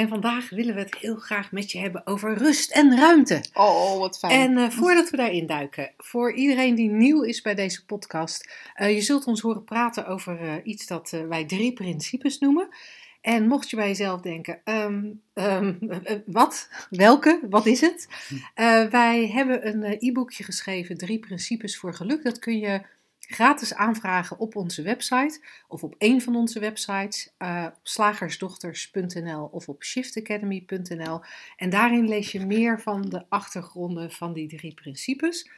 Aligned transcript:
En 0.00 0.08
vandaag 0.08 0.50
willen 0.50 0.74
we 0.74 0.80
het 0.80 0.96
heel 0.98 1.16
graag 1.16 1.52
met 1.52 1.72
je 1.72 1.78
hebben 1.78 2.06
over 2.06 2.34
rust 2.38 2.70
en 2.70 2.96
ruimte. 2.96 3.44
Oh, 3.54 3.98
wat 3.98 4.18
fijn. 4.18 4.32
En 4.32 4.58
uh, 4.58 4.70
voordat 4.70 5.10
we 5.10 5.16
daarin 5.16 5.46
duiken, 5.46 5.92
voor 5.96 6.32
iedereen 6.32 6.74
die 6.74 6.90
nieuw 6.90 7.22
is 7.22 7.42
bij 7.42 7.54
deze 7.54 7.84
podcast, 7.84 8.50
uh, 8.76 8.94
je 8.94 9.00
zult 9.00 9.26
ons 9.26 9.40
horen 9.40 9.64
praten 9.64 10.06
over 10.06 10.42
uh, 10.42 10.52
iets 10.62 10.86
dat 10.86 11.16
wij 11.28 11.44
drie 11.44 11.72
principes 11.72 12.38
noemen. 12.38 12.68
En 13.20 13.46
mocht 13.46 13.70
je 13.70 13.76
bij 13.76 13.86
jezelf 13.86 14.20
denken, 14.20 14.60
um, 14.64 15.22
um, 15.34 15.78
wat? 16.26 16.68
Welke? 16.90 17.40
Wat 17.50 17.66
is 17.66 17.80
het? 17.80 18.08
wij 18.90 19.30
hebben 19.32 19.66
een 19.66 19.96
e-boekje 19.98 20.44
geschreven, 20.44 20.96
Drie 20.96 21.18
Principes 21.18 21.78
voor 21.78 21.94
Geluk. 21.94 22.22
Dat 22.22 22.38
kun 22.38 22.58
je 22.58 22.82
gratis 23.30 23.74
aanvragen 23.74 24.38
op 24.38 24.56
onze 24.56 24.82
website 24.82 25.40
of 25.68 25.82
op 25.82 25.94
een 25.98 26.22
van 26.22 26.36
onze 26.36 26.60
websites, 26.60 27.32
uh, 27.38 27.66
slagersdochters.nl 27.82 29.44
of 29.44 29.68
op 29.68 29.84
shiftacademy.nl. 29.84 31.20
En 31.56 31.70
daarin 31.70 32.08
lees 32.08 32.32
je 32.32 32.46
meer 32.46 32.80
van 32.80 33.02
de 33.02 33.24
achtergronden 33.28 34.10
van 34.10 34.32
die 34.32 34.48
drie 34.48 34.74
principes. 34.74 35.50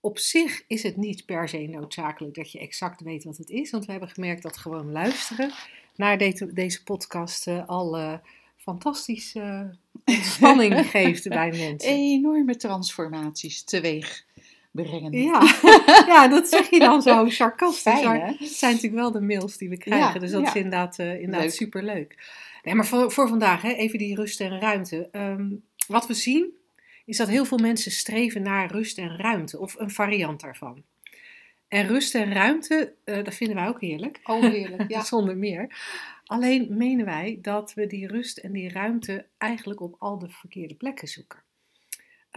Op 0.00 0.18
zich 0.18 0.64
is 0.66 0.82
het 0.82 0.96
niet 0.96 1.26
per 1.26 1.48
se 1.48 1.58
noodzakelijk 1.58 2.34
dat 2.34 2.52
je 2.52 2.58
exact 2.58 3.00
weet 3.00 3.24
wat 3.24 3.36
het 3.36 3.50
is, 3.50 3.70
want 3.70 3.84
we 3.84 3.90
hebben 3.90 4.10
gemerkt 4.10 4.42
dat 4.42 4.56
gewoon 4.56 4.92
luisteren 4.92 5.52
naar 5.96 6.18
deze, 6.18 6.52
deze 6.52 6.82
podcast 6.82 7.46
uh, 7.46 7.68
al 7.68 7.98
uh, 7.98 8.14
fantastische 8.56 9.76
ontspanning 10.04 10.86
geeft 10.90 11.28
bij 11.28 11.50
mensen. 11.50 11.90
Enorme 11.90 12.56
transformaties 12.56 13.64
teweeg 13.64 14.24
brengen. 14.72 15.12
Ja. 15.12 15.42
ja, 16.14 16.28
dat 16.28 16.48
zeg 16.48 16.70
je 16.70 16.78
dan 16.78 17.02
zo 17.02 17.28
sarcastisch. 17.28 17.82
Fijn, 17.82 18.36
het 18.38 18.48
zijn 18.48 18.74
natuurlijk 18.74 19.02
wel 19.02 19.12
de 19.12 19.20
mails 19.20 19.56
die 19.56 19.68
we 19.68 19.76
krijgen. 19.76 20.12
Ja, 20.12 20.18
dus 20.18 20.30
dat 20.30 20.40
ja. 20.40 20.48
is 20.48 20.54
inderdaad, 20.54 20.98
uh, 20.98 21.20
inderdaad 21.20 21.52
superleuk. 21.52 22.16
Nee, 22.62 22.74
maar 22.74 22.86
voor, 22.86 23.12
voor 23.12 23.28
vandaag, 23.28 23.62
hè, 23.62 23.72
even 23.72 23.98
die 23.98 24.14
rust 24.14 24.40
en 24.40 24.60
ruimte. 24.60 25.08
Um, 25.12 25.64
wat 25.86 26.06
we 26.06 26.14
zien, 26.14 26.56
is 27.04 27.16
dat 27.16 27.28
heel 27.28 27.44
veel 27.44 27.58
mensen 27.58 27.92
streven 27.92 28.42
naar 28.42 28.70
rust 28.70 28.98
en 28.98 29.16
ruimte. 29.16 29.58
Of 29.58 29.74
een 29.78 29.90
variant 29.90 30.40
daarvan. 30.40 30.82
En 31.68 31.86
rust 31.86 32.14
en 32.14 32.32
ruimte, 32.32 32.94
uh, 33.04 33.24
dat 33.24 33.34
vinden 33.34 33.56
wij 33.56 33.68
ook 33.68 33.80
heerlijk. 33.80 34.20
Oh, 34.24 34.40
heerlijk, 34.40 34.90
ja. 34.90 35.04
Zonder 35.14 35.36
meer. 35.36 35.76
Alleen 36.24 36.76
menen 36.76 37.04
wij 37.04 37.38
dat 37.42 37.74
we 37.74 37.86
die 37.86 38.06
rust 38.06 38.38
en 38.38 38.52
die 38.52 38.68
ruimte 38.68 39.26
eigenlijk 39.38 39.80
op 39.80 39.94
al 39.98 40.18
de 40.18 40.28
verkeerde 40.28 40.74
plekken 40.74 41.08
zoeken. 41.08 41.42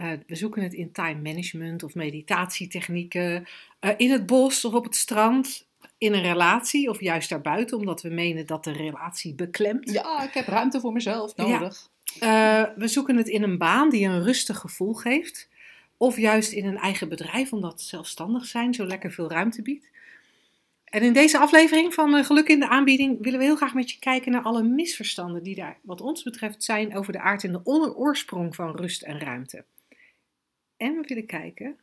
Uh, 0.02 0.10
we 0.26 0.34
zoeken 0.34 0.62
het 0.62 0.72
in 0.72 0.92
time 0.92 1.20
management 1.22 1.82
of 1.82 1.94
meditatietechnieken, 1.94 3.46
uh, 3.80 3.90
in 3.96 4.10
het 4.10 4.26
bos 4.26 4.64
of 4.64 4.74
op 4.74 4.84
het 4.84 4.96
strand, 4.96 5.66
in 5.98 6.12
een 6.12 6.22
relatie 6.22 6.90
of 6.90 7.00
juist 7.00 7.28
daarbuiten, 7.28 7.78
omdat 7.78 8.02
we 8.02 8.08
menen 8.08 8.46
dat 8.46 8.64
de 8.64 8.72
relatie 8.72 9.34
beklemt. 9.34 9.90
Ja, 9.90 10.22
ik 10.22 10.34
heb 10.34 10.46
ruimte 10.46 10.80
voor 10.80 10.92
mezelf 10.92 11.36
nodig. 11.36 11.90
Ja. 12.20 12.68
Uh, 12.68 12.76
we 12.76 12.88
zoeken 12.88 13.16
het 13.16 13.28
in 13.28 13.42
een 13.42 13.58
baan 13.58 13.90
die 13.90 14.06
een 14.06 14.22
rustig 14.22 14.58
gevoel 14.58 14.94
geeft, 14.94 15.48
of 15.96 16.16
juist 16.16 16.52
in 16.52 16.66
een 16.66 16.78
eigen 16.78 17.08
bedrijf, 17.08 17.52
omdat 17.52 17.80
zelfstandig 17.80 18.46
zijn 18.46 18.74
zo 18.74 18.86
lekker 18.86 19.12
veel 19.12 19.30
ruimte 19.30 19.62
biedt. 19.62 19.88
En 20.84 21.02
in 21.02 21.12
deze 21.12 21.38
aflevering 21.38 21.94
van 21.94 22.24
Geluk 22.24 22.48
in 22.48 22.60
de 22.60 22.68
aanbieding 22.68 23.22
willen 23.22 23.38
we 23.38 23.44
heel 23.44 23.56
graag 23.56 23.74
met 23.74 23.90
je 23.90 23.98
kijken 23.98 24.32
naar 24.32 24.42
alle 24.42 24.62
misverstanden 24.62 25.42
die 25.42 25.54
daar, 25.54 25.78
wat 25.82 26.00
ons 26.00 26.22
betreft, 26.22 26.64
zijn 26.64 26.96
over 26.96 27.12
de 27.12 27.20
aard 27.20 27.44
en 27.44 27.52
de 27.52 27.64
oorsprong 27.96 28.54
van 28.54 28.76
rust 28.76 29.02
en 29.02 29.18
ruimte. 29.18 29.64
En 30.76 30.94
we 30.94 31.04
willen 31.06 31.26
kijken 31.26 31.78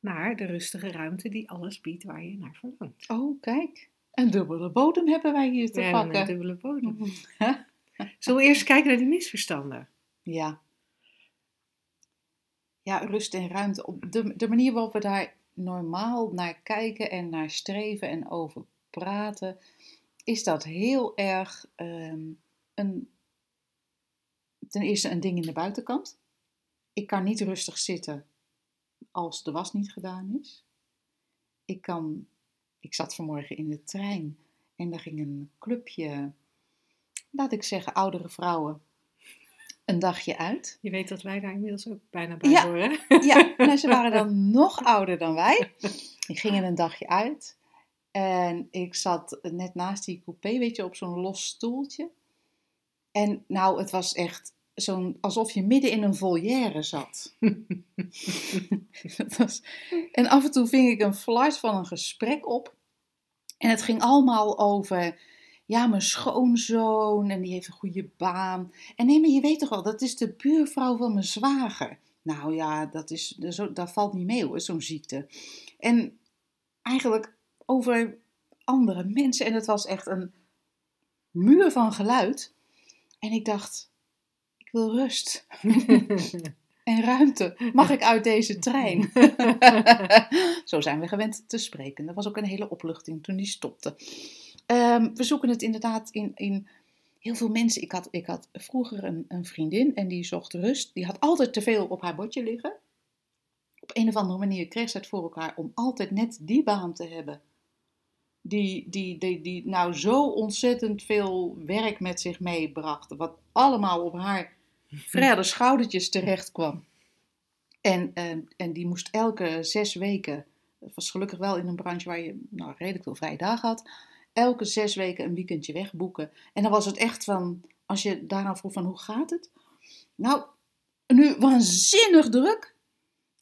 naar 0.00 0.36
de 0.36 0.44
rustige 0.44 0.90
ruimte 0.90 1.28
die 1.28 1.50
alles 1.50 1.80
biedt 1.80 2.04
waar 2.04 2.24
je 2.24 2.38
naar 2.38 2.54
verlangt. 2.54 3.08
Oh, 3.08 3.40
kijk. 3.40 3.90
Een 4.12 4.30
dubbele 4.30 4.70
bodem 4.70 5.08
hebben 5.08 5.32
wij 5.32 5.50
hier 5.50 5.70
te 5.70 5.80
ja, 5.80 5.90
pakken. 5.90 6.20
Een 6.20 6.26
dubbele 6.26 6.54
bodem. 6.54 6.96
Zullen 8.18 8.40
we 8.40 8.46
eerst 8.46 8.62
kijken 8.64 8.88
naar 8.88 8.98
die 8.98 9.06
misverstanden? 9.06 9.88
Ja. 10.22 10.60
Ja, 12.82 12.98
rust 12.98 13.34
en 13.34 13.48
ruimte. 13.48 13.86
Op 13.86 14.12
de, 14.12 14.36
de 14.36 14.48
manier 14.48 14.72
waarop 14.72 14.92
we 14.92 14.98
daar 14.98 15.34
normaal 15.52 16.32
naar 16.32 16.60
kijken 16.62 17.10
en 17.10 17.28
naar 17.28 17.50
streven 17.50 18.08
en 18.08 18.30
over 18.30 18.64
praten, 18.90 19.58
is 20.24 20.44
dat 20.44 20.64
heel 20.64 21.16
erg 21.16 21.66
um, 21.76 22.40
een, 22.74 23.10
ten 24.68 24.82
eerste 24.82 25.10
een 25.10 25.20
ding 25.20 25.36
in 25.36 25.42
de 25.42 25.52
buitenkant 25.52 26.20
ik 26.92 27.06
kan 27.06 27.24
niet 27.24 27.40
rustig 27.40 27.78
zitten 27.78 28.26
als 29.10 29.42
de 29.42 29.50
was 29.50 29.72
niet 29.72 29.92
gedaan 29.92 30.38
is. 30.40 30.64
Ik 31.64 31.80
kan, 31.80 32.26
ik 32.80 32.94
zat 32.94 33.14
vanmorgen 33.14 33.56
in 33.56 33.68
de 33.68 33.84
trein 33.84 34.38
en 34.76 34.90
daar 34.90 35.00
ging 35.00 35.20
een 35.20 35.50
clubje, 35.58 36.32
laat 37.30 37.52
ik 37.52 37.62
zeggen, 37.62 37.94
oudere 37.94 38.28
vrouwen 38.28 38.82
een 39.84 39.98
dagje 39.98 40.38
uit. 40.38 40.78
Je 40.80 40.90
weet 40.90 41.08
dat 41.08 41.22
wij 41.22 41.40
daar 41.40 41.52
inmiddels 41.52 41.88
ook 41.88 42.00
bijna 42.10 42.36
bij 42.36 42.50
ja, 42.50 42.64
horen. 42.66 42.98
Ja, 43.08 43.54
nou, 43.56 43.76
ze 43.76 43.88
waren 43.88 44.10
dan 44.10 44.50
nog 44.50 44.84
ouder 44.84 45.18
dan 45.18 45.34
wij. 45.34 45.72
Die 46.26 46.38
gingen 46.38 46.64
een 46.64 46.74
dagje 46.74 47.08
uit. 47.08 47.56
En 48.10 48.68
ik 48.70 48.94
zat 48.94 49.38
net 49.42 49.74
naast 49.74 50.04
die 50.04 50.22
coupé, 50.24 50.58
weet 50.58 50.76
je, 50.76 50.84
op 50.84 50.96
zo'n 50.96 51.20
los 51.20 51.46
stoeltje. 51.46 52.10
En 53.12 53.44
nou, 53.46 53.78
het 53.78 53.90
was 53.90 54.14
echt 54.14 54.54
zo'n, 54.74 55.16
alsof 55.20 55.52
je 55.52 55.62
midden 55.62 55.90
in 55.90 56.02
een 56.02 56.14
volière 56.14 56.82
zat. 56.82 57.36
was, 59.38 59.62
en 60.12 60.26
af 60.26 60.44
en 60.44 60.50
toe 60.50 60.66
ving 60.66 60.90
ik 60.90 61.00
een 61.00 61.14
flash 61.14 61.58
van 61.58 61.76
een 61.76 61.86
gesprek 61.86 62.48
op. 62.48 62.74
En 63.58 63.70
het 63.70 63.82
ging 63.82 64.00
allemaal 64.00 64.58
over, 64.58 65.20
ja, 65.66 65.86
mijn 65.86 66.02
schoonzoon 66.02 67.30
en 67.30 67.42
die 67.42 67.52
heeft 67.52 67.66
een 67.66 67.72
goede 67.72 68.08
baan. 68.16 68.72
En 68.96 69.06
nee, 69.06 69.20
maar 69.20 69.30
je 69.30 69.40
weet 69.40 69.58
toch 69.58 69.68
wel, 69.68 69.82
dat 69.82 70.02
is 70.02 70.16
de 70.16 70.32
buurvrouw 70.32 70.96
van 70.96 71.12
mijn 71.12 71.24
zwager. 71.24 71.98
Nou 72.22 72.54
ja, 72.54 72.86
dat, 72.86 73.10
is, 73.10 73.36
dat 73.72 73.92
valt 73.92 74.12
niet 74.12 74.26
mee 74.26 74.46
hoor, 74.46 74.60
zo'n 74.60 74.82
ziekte. 74.82 75.26
En 75.78 76.18
eigenlijk 76.82 77.34
over 77.66 78.18
andere 78.64 79.04
mensen. 79.04 79.46
En 79.46 79.54
het 79.54 79.66
was 79.66 79.86
echt 79.86 80.06
een 80.06 80.32
muur 81.30 81.70
van 81.70 81.92
geluid. 81.92 82.54
En 83.18 83.32
ik 83.32 83.44
dacht, 83.44 83.91
wil 84.72 84.94
rust. 84.94 85.46
en 86.84 87.02
ruimte. 87.02 87.70
Mag 87.72 87.90
ik 87.90 88.02
uit 88.02 88.24
deze 88.24 88.58
trein? 88.58 89.10
Zo 90.64 90.80
zijn 90.80 91.00
we 91.00 91.08
gewend 91.08 91.48
te 91.48 91.58
spreken. 91.58 92.06
Dat 92.06 92.14
was 92.14 92.28
ook 92.28 92.36
een 92.36 92.44
hele 92.44 92.70
opluchting 92.70 93.22
toen 93.22 93.36
die 93.36 93.46
stopte. 93.46 93.94
Um, 94.66 95.14
we 95.16 95.22
zoeken 95.22 95.48
het 95.48 95.62
inderdaad 95.62 96.10
in, 96.10 96.32
in 96.34 96.68
heel 97.18 97.34
veel 97.34 97.48
mensen. 97.48 97.82
Ik 97.82 97.92
had, 97.92 98.08
ik 98.10 98.26
had 98.26 98.48
vroeger 98.52 99.04
een, 99.04 99.24
een 99.28 99.44
vriendin 99.44 99.94
en 99.94 100.08
die 100.08 100.24
zocht 100.24 100.52
rust. 100.52 100.94
Die 100.94 101.06
had 101.06 101.20
altijd 101.20 101.52
te 101.52 101.62
veel 101.62 101.86
op 101.86 102.02
haar 102.02 102.14
bordje 102.14 102.42
liggen. 102.42 102.72
Op 103.80 103.90
een 103.92 104.08
of 104.08 104.16
andere 104.16 104.38
manier 104.38 104.68
kreeg 104.68 104.90
ze 104.90 104.96
het 104.96 105.06
voor 105.06 105.22
elkaar 105.22 105.52
om 105.56 105.72
altijd 105.74 106.10
net 106.10 106.38
die 106.40 106.62
baan 106.62 106.94
te 106.94 107.06
hebben. 107.06 107.40
Die, 108.40 108.86
die, 108.90 109.18
die, 109.18 109.40
die 109.40 109.68
nou 109.68 109.92
zo 109.92 110.26
ontzettend 110.26 111.02
veel 111.02 111.56
werk 111.66 112.00
met 112.00 112.20
zich 112.20 112.40
meebracht. 112.40 113.16
Wat 113.16 113.38
allemaal 113.52 114.04
op 114.04 114.12
haar 114.12 114.56
vrede 114.94 115.42
schoudertjes 115.42 116.08
terecht 116.10 116.52
kwam. 116.52 116.84
En, 117.80 118.10
uh, 118.14 118.30
en 118.56 118.72
die 118.72 118.86
moest 118.86 119.08
elke 119.10 119.58
zes 119.60 119.94
weken, 119.94 120.44
dat 120.78 120.94
was 120.94 121.10
gelukkig 121.10 121.38
wel 121.38 121.56
in 121.56 121.66
een 121.66 121.76
branche 121.76 122.08
waar 122.08 122.20
je 122.20 122.40
nou, 122.50 122.74
redelijk 122.78 123.04
veel 123.04 123.14
vrije 123.14 123.36
dagen 123.36 123.68
had, 123.68 123.90
elke 124.32 124.64
zes 124.64 124.94
weken 124.94 125.24
een 125.24 125.34
weekendje 125.34 125.72
wegboeken. 125.72 126.30
En 126.52 126.62
dan 126.62 126.72
was 126.72 126.86
het 126.86 126.96
echt 126.96 127.24
van, 127.24 127.62
als 127.86 128.02
je 128.02 128.26
daarna 128.26 128.56
vroeg 128.56 128.72
van 128.72 128.84
hoe 128.84 128.98
gaat 128.98 129.30
het? 129.30 129.50
Nou, 130.14 130.42
nu 131.06 131.34
waanzinnig 131.38 132.28
druk, 132.28 132.74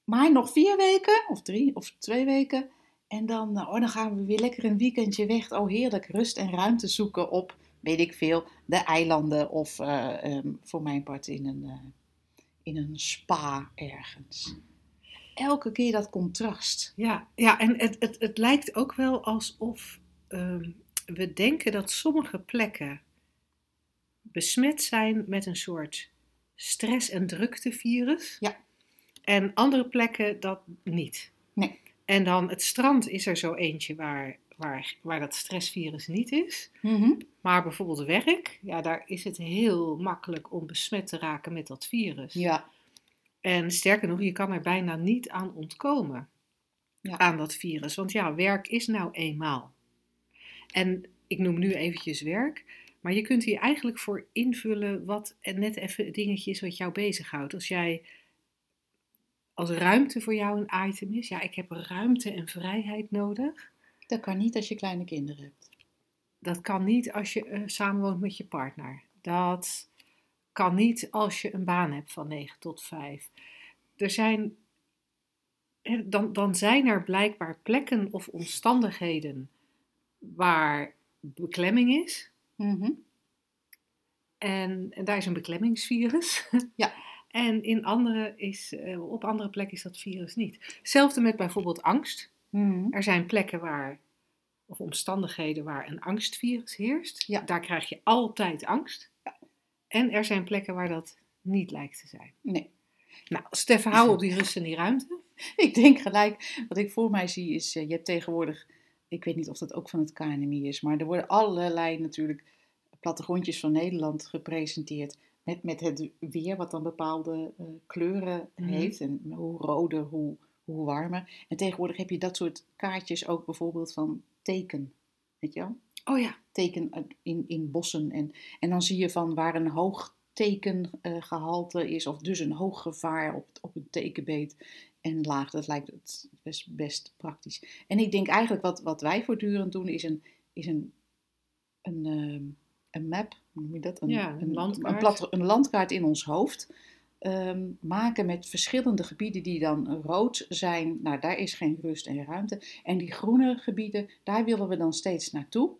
maar 0.04 0.32
nog 0.32 0.52
vier 0.52 0.76
weken, 0.76 1.24
of 1.28 1.42
drie, 1.42 1.76
of 1.76 1.94
twee 1.98 2.24
weken. 2.24 2.70
En 3.08 3.26
dan, 3.26 3.58
oh, 3.58 3.72
dan 3.72 3.88
gaan 3.88 4.16
we 4.16 4.24
weer 4.24 4.38
lekker 4.38 4.64
een 4.64 4.78
weekendje 4.78 5.26
weg. 5.26 5.52
Oh, 5.52 5.68
heerlijk, 5.68 6.06
rust 6.06 6.36
en 6.36 6.50
ruimte 6.50 6.88
zoeken 6.88 7.30
op 7.30 7.56
weet 7.80 8.00
ik 8.00 8.14
veel, 8.14 8.48
de 8.64 8.76
eilanden 8.76 9.50
of 9.50 9.78
uh, 9.78 10.24
um, 10.24 10.58
voor 10.62 10.82
mijn 10.82 11.02
part 11.02 11.26
in 11.26 11.46
een, 11.46 11.62
uh, 11.64 11.72
in 12.62 12.76
een 12.76 12.98
spa 12.98 13.70
ergens. 13.74 14.54
Elke 15.34 15.72
keer 15.72 15.92
dat 15.92 16.10
contrast. 16.10 16.92
Ja, 16.96 17.28
ja 17.34 17.58
en 17.58 17.78
het, 17.78 17.96
het, 17.98 18.16
het 18.18 18.38
lijkt 18.38 18.74
ook 18.74 18.94
wel 18.94 19.24
alsof 19.24 20.00
um, 20.28 20.76
we 21.14 21.32
denken 21.32 21.72
dat 21.72 21.90
sommige 21.90 22.38
plekken 22.38 23.00
besmet 24.22 24.82
zijn 24.82 25.24
met 25.26 25.46
een 25.46 25.56
soort 25.56 26.10
stress- 26.54 27.10
en 27.10 27.26
druktevirus. 27.26 28.36
Ja. 28.40 28.56
En 29.24 29.54
andere 29.54 29.88
plekken 29.88 30.40
dat 30.40 30.60
niet. 30.82 31.30
Nee. 31.52 31.78
En 32.04 32.24
dan 32.24 32.48
het 32.48 32.62
strand 32.62 33.08
is 33.08 33.26
er 33.26 33.36
zo 33.36 33.54
eentje 33.54 33.94
waar, 33.94 34.36
waar, 34.60 34.94
waar 35.00 35.20
dat 35.20 35.34
stressvirus 35.34 36.06
niet 36.06 36.32
is. 36.32 36.70
Mhm. 36.82 37.12
Maar 37.40 37.62
bijvoorbeeld 37.62 38.04
werk, 38.04 38.58
ja, 38.62 38.80
daar 38.80 39.02
is 39.06 39.24
het 39.24 39.36
heel 39.36 39.96
makkelijk 39.96 40.52
om 40.52 40.66
besmet 40.66 41.06
te 41.06 41.18
raken 41.18 41.52
met 41.52 41.66
dat 41.66 41.86
virus. 41.86 42.32
Ja, 42.32 42.68
En 43.40 43.70
sterker 43.70 44.08
nog, 44.08 44.20
je 44.20 44.32
kan 44.32 44.52
er 44.52 44.60
bijna 44.60 44.96
niet 44.96 45.28
aan 45.28 45.54
ontkomen. 45.54 46.28
Ja. 47.00 47.18
Aan 47.18 47.36
dat 47.36 47.54
virus. 47.54 47.94
Want 47.94 48.12
ja, 48.12 48.34
werk 48.34 48.68
is 48.68 48.86
nou 48.86 49.10
eenmaal. 49.12 49.72
En 50.72 51.04
ik 51.26 51.38
noem 51.38 51.58
nu 51.58 51.72
eventjes 51.74 52.22
werk. 52.22 52.64
Maar 53.00 53.12
je 53.12 53.22
kunt 53.22 53.44
hier 53.44 53.58
eigenlijk 53.58 53.98
voor 53.98 54.24
invullen 54.32 55.04
wat 55.04 55.36
net 55.42 55.76
even 55.76 56.04
het 56.04 56.14
dingetje 56.14 56.50
is 56.50 56.60
wat 56.60 56.76
jou 56.76 56.92
bezighoudt. 56.92 57.54
Als 57.54 57.68
jij 57.68 58.02
als 59.54 59.70
ruimte 59.70 60.20
voor 60.20 60.34
jou 60.34 60.60
een 60.60 60.88
item 60.88 61.14
is. 61.14 61.28
Ja, 61.28 61.40
ik 61.40 61.54
heb 61.54 61.70
ruimte 61.70 62.32
en 62.32 62.48
vrijheid 62.48 63.10
nodig. 63.10 63.69
Dat 64.10 64.20
kan 64.20 64.38
niet 64.38 64.56
als 64.56 64.68
je 64.68 64.74
kleine 64.74 65.04
kinderen 65.04 65.42
hebt. 65.44 65.68
Dat 66.38 66.60
kan 66.60 66.84
niet 66.84 67.12
als 67.12 67.32
je 67.32 67.44
eh, 67.44 67.62
samenwoont 67.66 68.20
met 68.20 68.36
je 68.36 68.44
partner. 68.44 69.02
Dat 69.20 69.88
kan 70.52 70.74
niet 70.74 71.10
als 71.10 71.42
je 71.42 71.54
een 71.54 71.64
baan 71.64 71.92
hebt 71.92 72.12
van 72.12 72.28
9 72.28 72.58
tot 72.58 72.82
5. 72.82 73.30
Er 73.96 74.10
zijn, 74.10 74.56
dan, 76.04 76.32
dan 76.32 76.54
zijn 76.54 76.86
er 76.86 77.02
blijkbaar 77.02 77.58
plekken 77.62 78.08
of 78.12 78.28
omstandigheden 78.28 79.50
waar 80.18 80.94
beklemming 81.20 82.04
is. 82.04 82.30
Mhm. 82.54 82.90
En, 84.38 84.86
en 84.90 85.04
daar 85.04 85.16
is 85.16 85.26
een 85.26 85.32
beklemmingsvirus. 85.32 86.48
Ja. 86.74 86.92
En 87.30 87.62
in 87.62 87.84
andere 87.84 88.34
is, 88.36 88.72
eh, 88.72 89.10
op 89.10 89.24
andere 89.24 89.50
plekken 89.50 89.76
is 89.76 89.82
dat 89.82 89.98
virus 89.98 90.34
niet. 90.34 90.76
Hetzelfde 90.78 91.20
met 91.20 91.36
bijvoorbeeld 91.36 91.82
angst. 91.82 92.30
Mhm. 92.50 92.86
Er 92.92 93.02
zijn 93.02 93.26
plekken 93.26 93.60
waar, 93.60 93.98
of 94.66 94.80
omstandigheden 94.80 95.64
waar 95.64 95.88
een 95.88 96.00
angstvirus 96.00 96.76
heerst. 96.76 97.26
Ja. 97.26 97.40
Daar 97.40 97.60
krijg 97.60 97.88
je 97.88 98.00
altijd 98.04 98.64
angst. 98.64 99.10
En 99.88 100.10
er 100.10 100.24
zijn 100.24 100.44
plekken 100.44 100.74
waar 100.74 100.88
dat 100.88 101.18
niet 101.40 101.70
lijkt 101.70 102.00
te 102.00 102.08
zijn. 102.08 102.32
Nee. 102.40 102.70
Nou, 103.28 103.44
even 103.64 103.90
houden 103.92 104.14
op 104.14 104.20
die 104.20 104.34
rust 104.34 104.56
en 104.56 104.62
die 104.62 104.76
ruimte. 104.76 105.18
Ik 105.56 105.74
denk 105.74 105.98
gelijk, 105.98 106.64
wat 106.68 106.78
ik 106.78 106.92
voor 106.92 107.10
mij 107.10 107.26
zie 107.26 107.54
is, 107.54 107.76
eh, 107.76 107.86
je 107.86 107.92
hebt 107.92 108.04
tegenwoordig, 108.04 108.66
ik 109.08 109.24
weet 109.24 109.36
niet 109.36 109.48
of 109.48 109.58
dat 109.58 109.74
ook 109.74 109.88
van 109.88 110.00
het 110.00 110.12
KNMI 110.12 110.68
is, 110.68 110.80
maar 110.80 110.98
er 110.98 111.06
worden 111.06 111.26
allerlei 111.26 111.98
natuurlijk 111.98 112.44
plattegrondjes 113.00 113.60
van 113.60 113.72
Nederland 113.72 114.26
gepresenteerd. 114.26 115.16
Met, 115.42 115.62
met 115.62 115.80
het 115.80 116.10
weer, 116.18 116.56
wat 116.56 116.70
dan 116.70 116.82
bepaalde 116.82 117.52
eh, 117.58 117.64
kleuren 117.86 118.48
Mhm. 118.56 118.68
heeft. 118.68 119.00
En 119.00 119.20
hoe 119.34 119.58
roder, 119.58 120.02
hoe, 120.02 120.36
hoe 120.70 120.84
warmer. 120.84 121.44
En 121.48 121.56
tegenwoordig 121.56 121.96
heb 121.96 122.10
je 122.10 122.18
dat 122.18 122.36
soort 122.36 122.64
kaartjes 122.76 123.28
ook 123.28 123.44
bijvoorbeeld 123.44 123.92
van 123.92 124.22
teken. 124.42 124.92
Weet 125.38 125.52
je 125.52 125.60
wel? 125.60 125.76
Oh 126.04 126.20
ja. 126.20 126.36
teken 126.52 126.90
in, 127.22 127.44
in 127.46 127.70
bossen. 127.70 128.10
En, 128.10 128.30
en 128.60 128.70
dan 128.70 128.82
zie 128.82 128.98
je 128.98 129.10
van 129.10 129.34
waar 129.34 129.54
een 129.54 129.68
hoog 129.68 130.16
tekengehalte 130.32 131.90
is, 131.90 132.06
of 132.06 132.18
dus 132.18 132.38
een 132.38 132.52
hoog 132.52 132.82
gevaar 132.82 133.34
op, 133.34 133.46
op 133.60 133.76
een 133.76 133.88
tekenbeet 133.90 134.56
en 135.00 135.20
laag. 135.20 135.50
Dat 135.50 135.66
lijkt 135.66 135.86
het 135.86 136.28
best, 136.42 136.76
best 136.76 137.14
praktisch. 137.16 137.84
En 137.86 137.98
ik 137.98 138.10
denk 138.12 138.28
eigenlijk 138.28 138.62
wat, 138.62 138.80
wat 138.82 139.00
wij 139.00 139.24
voortdurend 139.24 139.72
doen, 139.72 139.88
is 139.88 140.02
een, 140.02 140.22
is 140.52 140.66
een, 140.66 140.92
een, 141.82 142.06
ehm, 142.06 142.44
een 142.90 143.08
map, 143.08 143.36
hoe 143.52 143.62
noem 143.62 143.74
je 143.74 143.80
dat? 143.80 144.00
Een, 144.00 144.08
Ja, 144.08 144.36
een 144.40 144.52
landkaart. 144.52 144.94
Een, 144.94 144.98
plat- 144.98 145.32
een 145.32 145.44
landkaart 145.44 145.90
in 145.90 146.04
ons 146.04 146.24
hoofd. 146.24 146.72
Ehm, 147.20 147.68
maken 147.80 148.26
met 148.26 148.46
verschillende 148.46 149.02
gebieden 149.02 149.42
die 149.42 149.60
dan 149.60 150.02
rood 150.02 150.46
zijn. 150.48 150.98
Nou, 151.02 151.20
daar 151.20 151.36
is 151.36 151.54
geen 151.54 151.78
rust 151.82 152.06
en 152.06 152.24
ruimte. 152.24 152.62
En 152.84 152.98
die 152.98 153.12
groene 153.12 153.56
gebieden, 153.56 154.10
daar 154.22 154.44
willen 154.44 154.68
we 154.68 154.76
dan 154.76 154.92
steeds 154.92 155.32
naartoe. 155.32 155.70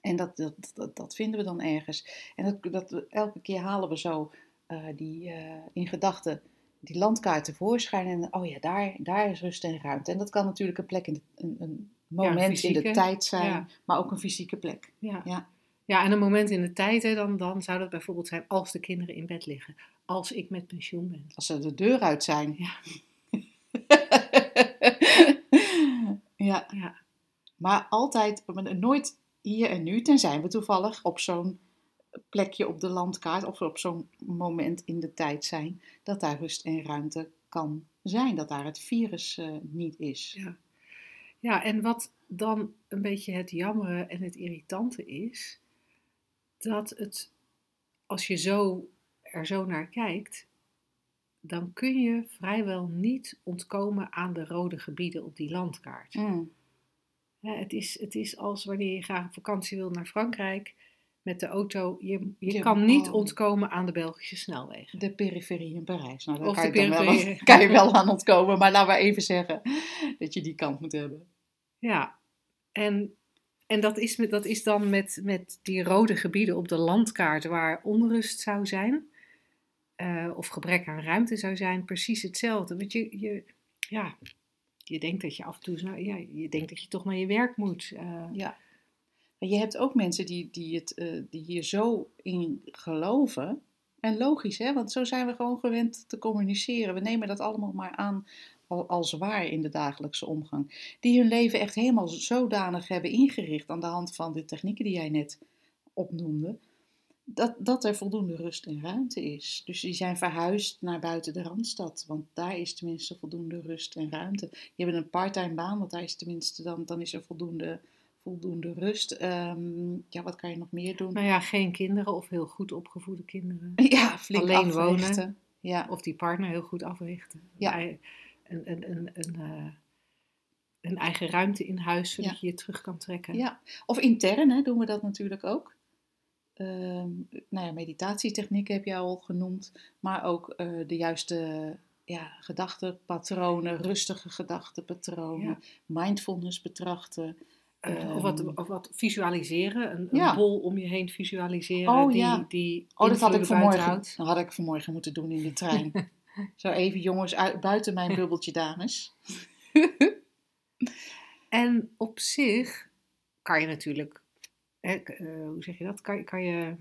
En 0.00 0.16
dat, 0.16 0.36
dat, 0.36 0.72
dat, 0.74 0.96
dat 0.96 1.14
vinden 1.14 1.38
we 1.38 1.46
dan 1.46 1.60
ergens. 1.60 2.32
En 2.36 2.44
dat, 2.44 2.72
dat, 2.72 3.04
elke 3.08 3.40
keer 3.40 3.60
halen 3.60 3.88
we 3.88 3.98
zo 3.98 4.30
eh, 4.66 4.86
die, 4.96 5.30
eh, 5.30 5.54
in 5.72 5.86
gedachten 5.86 6.42
die 6.80 6.98
landkaart 6.98 7.44
tevoorschijn. 7.44 8.06
En 8.06 8.34
oh 8.34 8.46
ja, 8.46 8.58
daar, 8.58 8.94
daar 8.98 9.30
is 9.30 9.40
rust 9.40 9.64
en 9.64 9.80
ruimte. 9.82 10.12
En 10.12 10.18
dat 10.18 10.30
kan 10.30 10.44
natuurlijk 10.44 10.78
een 10.78 10.86
plek 10.86 11.06
in 11.06 11.12
de, 11.12 11.20
een, 11.34 11.56
een 11.58 11.90
moment 12.06 12.40
in 12.40 12.48
fysieke, 12.48 12.82
de 12.82 12.90
tijd 12.90 13.24
zijn, 13.24 13.50
ja. 13.50 13.66
maar 13.84 13.98
ook 13.98 14.10
een 14.10 14.18
fysieke 14.18 14.56
plek. 14.56 14.92
Ja. 14.98 15.22
Ja. 15.24 15.48
ja, 15.84 16.04
en 16.04 16.12
een 16.12 16.18
moment 16.18 16.50
in 16.50 16.60
de 16.60 16.72
tijd, 16.72 17.02
hè, 17.02 17.14
dan, 17.14 17.36
dan 17.36 17.62
zou 17.62 17.78
dat 17.78 17.90
bijvoorbeeld 17.90 18.28
zijn 18.28 18.44
als 18.48 18.72
de 18.72 18.80
kinderen 18.80 19.14
in 19.14 19.26
bed 19.26 19.46
liggen. 19.46 19.76
Als 20.06 20.32
ik 20.32 20.50
met 20.50 20.66
pensioen 20.66 21.10
ben. 21.10 21.26
Als 21.34 21.46
ze 21.46 21.58
de 21.58 21.74
deur 21.74 22.00
uit 22.00 22.24
zijn. 22.24 22.54
Ja. 22.58 22.76
ja, 26.36 26.66
Ja, 26.70 26.96
maar 27.56 27.86
altijd, 27.88 28.42
nooit 28.78 29.18
hier 29.40 29.70
en 29.70 29.82
nu, 29.82 30.02
tenzij 30.02 30.42
we 30.42 30.48
toevallig 30.48 31.04
op 31.04 31.18
zo'n 31.18 31.58
plekje 32.28 32.68
op 32.68 32.80
de 32.80 32.88
landkaart 32.88 33.44
of 33.44 33.60
op 33.60 33.78
zo'n 33.78 34.08
moment 34.26 34.82
in 34.84 35.00
de 35.00 35.14
tijd 35.14 35.44
zijn, 35.44 35.80
dat 36.02 36.20
daar 36.20 36.38
rust 36.38 36.64
en 36.64 36.84
ruimte 36.84 37.28
kan 37.48 37.84
zijn, 38.02 38.36
dat 38.36 38.48
daar 38.48 38.64
het 38.64 38.78
virus 38.78 39.38
eh, 39.38 39.56
niet 39.60 39.98
is. 39.98 40.36
Ja. 40.38 40.56
ja, 41.40 41.62
en 41.62 41.82
wat 41.82 42.12
dan 42.26 42.72
een 42.88 43.02
beetje 43.02 43.32
het 43.32 43.50
jammere 43.50 44.02
en 44.02 44.22
het 44.22 44.36
irritante 44.36 45.04
is, 45.04 45.60
dat 46.58 46.90
het, 46.90 47.30
als 48.06 48.26
je 48.26 48.36
zo, 48.36 48.88
er 49.36 49.46
zo 49.46 49.64
naar 49.64 49.86
kijkt, 49.86 50.46
dan 51.40 51.72
kun 51.72 52.00
je 52.00 52.24
vrijwel 52.28 52.86
niet 52.86 53.38
ontkomen 53.42 54.12
aan 54.12 54.32
de 54.32 54.44
rode 54.44 54.78
gebieden 54.78 55.24
op 55.24 55.36
die 55.36 55.50
landkaart. 55.50 56.14
Mm, 56.14 56.50
het, 57.40 57.72
is, 57.72 58.00
het 58.00 58.14
is 58.14 58.36
als 58.36 58.64
wanneer 58.64 58.94
je 58.94 59.02
graag 59.02 59.26
op 59.26 59.34
vakantie 59.34 59.76
wil 59.78 59.90
naar 59.90 60.06
Frankrijk 60.06 60.74
met 61.22 61.40
de 61.40 61.46
auto. 61.46 61.96
Je, 62.00 62.32
je 62.38 62.52
Ja, 62.52 62.60
kan 62.60 62.84
niet 62.84 63.06
oh. 63.08 63.14
ontkomen 63.14 63.70
aan 63.70 63.86
de 63.86 63.92
Belgische 63.92 64.36
snelwegen. 64.36 64.98
de 64.98 65.10
periferie 65.10 65.74
in 65.74 65.84
Parijs. 65.84 66.24
Nou, 66.24 66.38
daar 66.38 66.48
Of 66.48 66.54
kan, 66.54 66.72
de 66.72 66.80
je 66.80 66.88
wel, 66.88 67.04
periferie. 67.04 67.44
kan 67.44 67.60
je 67.60 67.68
wel 67.68 67.94
aan 67.94 68.08
ontkomen, 68.08 68.58
maar 68.58 68.70
laten 68.72 68.94
we 68.94 69.00
even 69.00 69.22
zeggen 69.22 69.60
dat 70.18 70.34
je 70.34 70.40
die 70.42 70.54
kant 70.54 70.80
moet 70.80 70.92
hebben. 70.92 71.26
Ja, 71.78 72.18
en, 72.72 73.14
en 73.66 73.80
dat, 73.80 73.98
is 73.98 74.16
met, 74.16 74.30
dat 74.30 74.44
is 74.44 74.62
dan 74.62 74.90
met, 74.90 75.20
met 75.22 75.58
die 75.62 75.82
rode 75.82 76.16
gebieden 76.16 76.56
op 76.56 76.68
de 76.68 76.76
landkaart 76.78 77.44
waar 77.44 77.80
onrust 77.82 78.40
zou 78.40 78.66
zijn, 78.66 79.06
eh, 79.96 80.30
of 80.36 80.46
gebrek 80.46 80.88
aan 80.88 81.00
ruimte 81.02 81.36
zou 81.36 81.56
zijn, 81.56 81.84
precies 81.84 82.22
hetzelfde. 82.22 82.76
Want 82.76 82.92
je, 82.92 83.18
je, 83.20 83.44
ja, 83.88 84.16
je 84.84 84.98
denkt 84.98 85.22
dat 85.22 85.36
je 85.36 85.44
af 85.44 85.54
en 85.56 85.62
toe, 85.62 86.02
ja, 86.04 86.16
je 86.32 86.48
denkt 86.48 86.68
dat 86.68 86.82
je 86.82 86.88
toch 86.88 87.04
naar 87.04 87.16
je 87.16 87.26
werk 87.26 87.56
moet. 87.56 87.92
eh, 87.96 88.24
Ja. 88.32 88.56
Maar 89.38 89.48
je 89.48 89.56
hebt 89.56 89.76
ook 89.76 89.94
mensen 89.94 90.26
die, 90.26 90.48
die, 90.52 90.74
het, 90.74 90.94
eh, 90.94 91.22
die 91.30 91.42
hier 91.42 91.62
zo 91.62 92.10
in 92.22 92.60
geloven. 92.64 93.62
En 94.00 94.16
logisch, 94.16 94.58
hè? 94.58 94.72
want 94.72 94.92
zo 94.92 95.04
zijn 95.04 95.26
we 95.26 95.34
gewoon 95.34 95.58
gewend 95.58 96.08
te 96.08 96.18
communiceren. 96.18 96.94
We 96.94 97.00
nemen 97.00 97.28
dat 97.28 97.40
allemaal 97.40 97.72
maar 97.72 97.90
aan 97.96 98.26
al- 98.66 98.88
als 98.88 99.12
waar 99.12 99.46
in 99.46 99.62
de 99.62 99.68
dagelijkse 99.68 100.26
omgang. 100.26 100.94
Die 101.00 101.18
hun 101.18 101.28
leven 101.28 101.60
echt 101.60 101.74
helemaal 101.74 102.08
zodanig 102.08 102.88
hebben 102.88 103.10
ingericht 103.10 103.68
aan 103.70 103.80
de 103.80 103.86
hand 103.86 104.14
van 104.14 104.32
de 104.32 104.44
technieken 104.44 104.84
die 104.84 104.94
jij 104.94 105.08
net 105.08 105.38
opnoemde. 105.92 106.58
Dat, 107.28 107.54
dat 107.58 107.84
er 107.84 107.94
voldoende 107.96 108.36
rust 108.36 108.66
en 108.66 108.80
ruimte 108.82 109.24
is. 109.24 109.62
Dus 109.64 109.80
die 109.80 109.92
zijn 109.94 110.16
verhuisd 110.16 110.82
naar 110.82 111.00
buiten 111.00 111.32
de 111.32 111.42
Randstad. 111.42 112.04
Want 112.06 112.26
daar 112.32 112.58
is 112.58 112.74
tenminste 112.74 113.16
voldoende 113.18 113.60
rust 113.60 113.96
en 113.96 114.10
ruimte. 114.10 114.48
Die 114.50 114.60
hebben 114.84 114.96
een 114.96 115.10
parttime 115.10 115.54
baan, 115.54 115.78
want 115.78 115.90
daar 115.90 116.02
is 116.02 116.16
tenminste 116.16 116.62
dan, 116.62 116.84
dan 116.84 117.00
is 117.00 117.12
er 117.12 117.22
voldoende, 117.22 117.80
voldoende 118.16 118.72
rust. 118.72 119.12
Ehm, 119.12 119.92
ja, 120.08 120.22
wat 120.22 120.36
kan 120.36 120.50
je 120.50 120.56
nog 120.56 120.70
meer 120.70 120.96
doen? 120.96 121.12
nou 121.12 121.26
ja, 121.26 121.40
geen 121.40 121.72
kinderen 121.72 122.14
of 122.14 122.28
heel 122.28 122.46
goed 122.46 122.72
opgevoede 122.72 123.22
kinderen. 123.24 123.72
Ja, 123.88 124.18
flink 124.18 124.42
Alleen 124.42 124.56
africhten. 124.56 125.14
wonen. 125.16 125.38
Ja, 125.60 125.86
Of 125.90 126.00
die 126.02 126.14
partner 126.14 126.48
heel 126.48 126.62
goed 126.62 126.82
africhten. 126.82 127.40
Ja. 127.56 127.80
Een, 127.80 127.98
een, 128.44 128.90
een, 128.90 129.10
een, 129.14 129.34
eh, 129.40 129.66
een 130.80 130.96
eigen 130.96 131.28
ruimte 131.28 131.64
in 131.66 131.78
huis, 131.78 132.12
zodat 132.12 132.30
Ja. 132.30 132.36
je 132.40 132.46
je 132.46 132.54
terug 132.54 132.80
kan 132.80 132.98
trekken. 132.98 133.34
ja. 133.36 133.60
Of 133.86 133.98
intern 133.98 134.50
hè, 134.50 134.62
doen 134.62 134.78
we 134.78 134.86
dat 134.86 135.02
natuurlijk 135.02 135.44
ook. 135.44 135.75
Ehm, 136.56 137.10
nou 137.48 137.66
ja, 137.66 137.72
meditatietechnieken 137.72 138.74
heb 138.74 138.84
je 138.84 138.96
al 138.96 139.16
genoemd. 139.16 139.72
Maar 140.00 140.24
ook 140.24 140.48
eh, 140.48 140.68
de 140.86 140.96
juiste 140.96 141.76
ja, 142.04 142.32
gedachtenpatronen, 142.40 143.82
rustige 143.82 144.30
gedachtenpatronen, 144.30 145.46
Ja. 145.46 145.58
mindfulness 145.86 146.62
betrachten. 146.62 147.36
Eh, 147.80 148.14
of, 148.16 148.22
wat, 148.22 148.40
Ehm, 148.40 148.48
of 148.54 148.68
wat 148.68 148.90
visualiseren, 148.92 150.08
een, 150.10 150.34
bol 150.34 150.58
om 150.58 150.78
je 150.78 150.86
heen 150.86 151.08
visualiseren 151.08 151.92
Oh, 151.92 152.08
die, 152.08 152.16
ja. 152.16 152.44
die 152.48 152.86
Oh, 152.94 153.08
dat 153.08 153.20
had 153.20 153.34
ik 153.34 153.46
vanmorgen, 153.46 154.02
dat 154.16 154.26
had 154.26 154.38
ik 154.38 154.52
vanmorgen 154.52 154.92
moeten 154.92 155.14
doen 155.14 155.30
in 155.30 155.42
de 155.42 155.52
trein. 155.52 155.92
Zo 156.56 156.68
even 156.68 157.00
jongens, 157.00 157.34
uit, 157.34 157.60
buiten 157.60 157.94
mijn 157.94 158.14
bubbeltje 158.14 158.52
dames. 158.52 159.14
En 161.48 161.94
op 161.96 162.18
zich 162.18 162.88
kan 163.42 163.60
je 163.60 163.66
natuurlijk, 163.66 164.22
hè, 164.86 164.94
eh, 164.94 165.26
hoe 165.26 165.62
zeg 165.62 165.78
je 165.78 165.84
dat, 165.84 166.00
kan, 166.00 166.16
je- 166.16 166.24
kan 166.24 166.44
je 166.44 166.74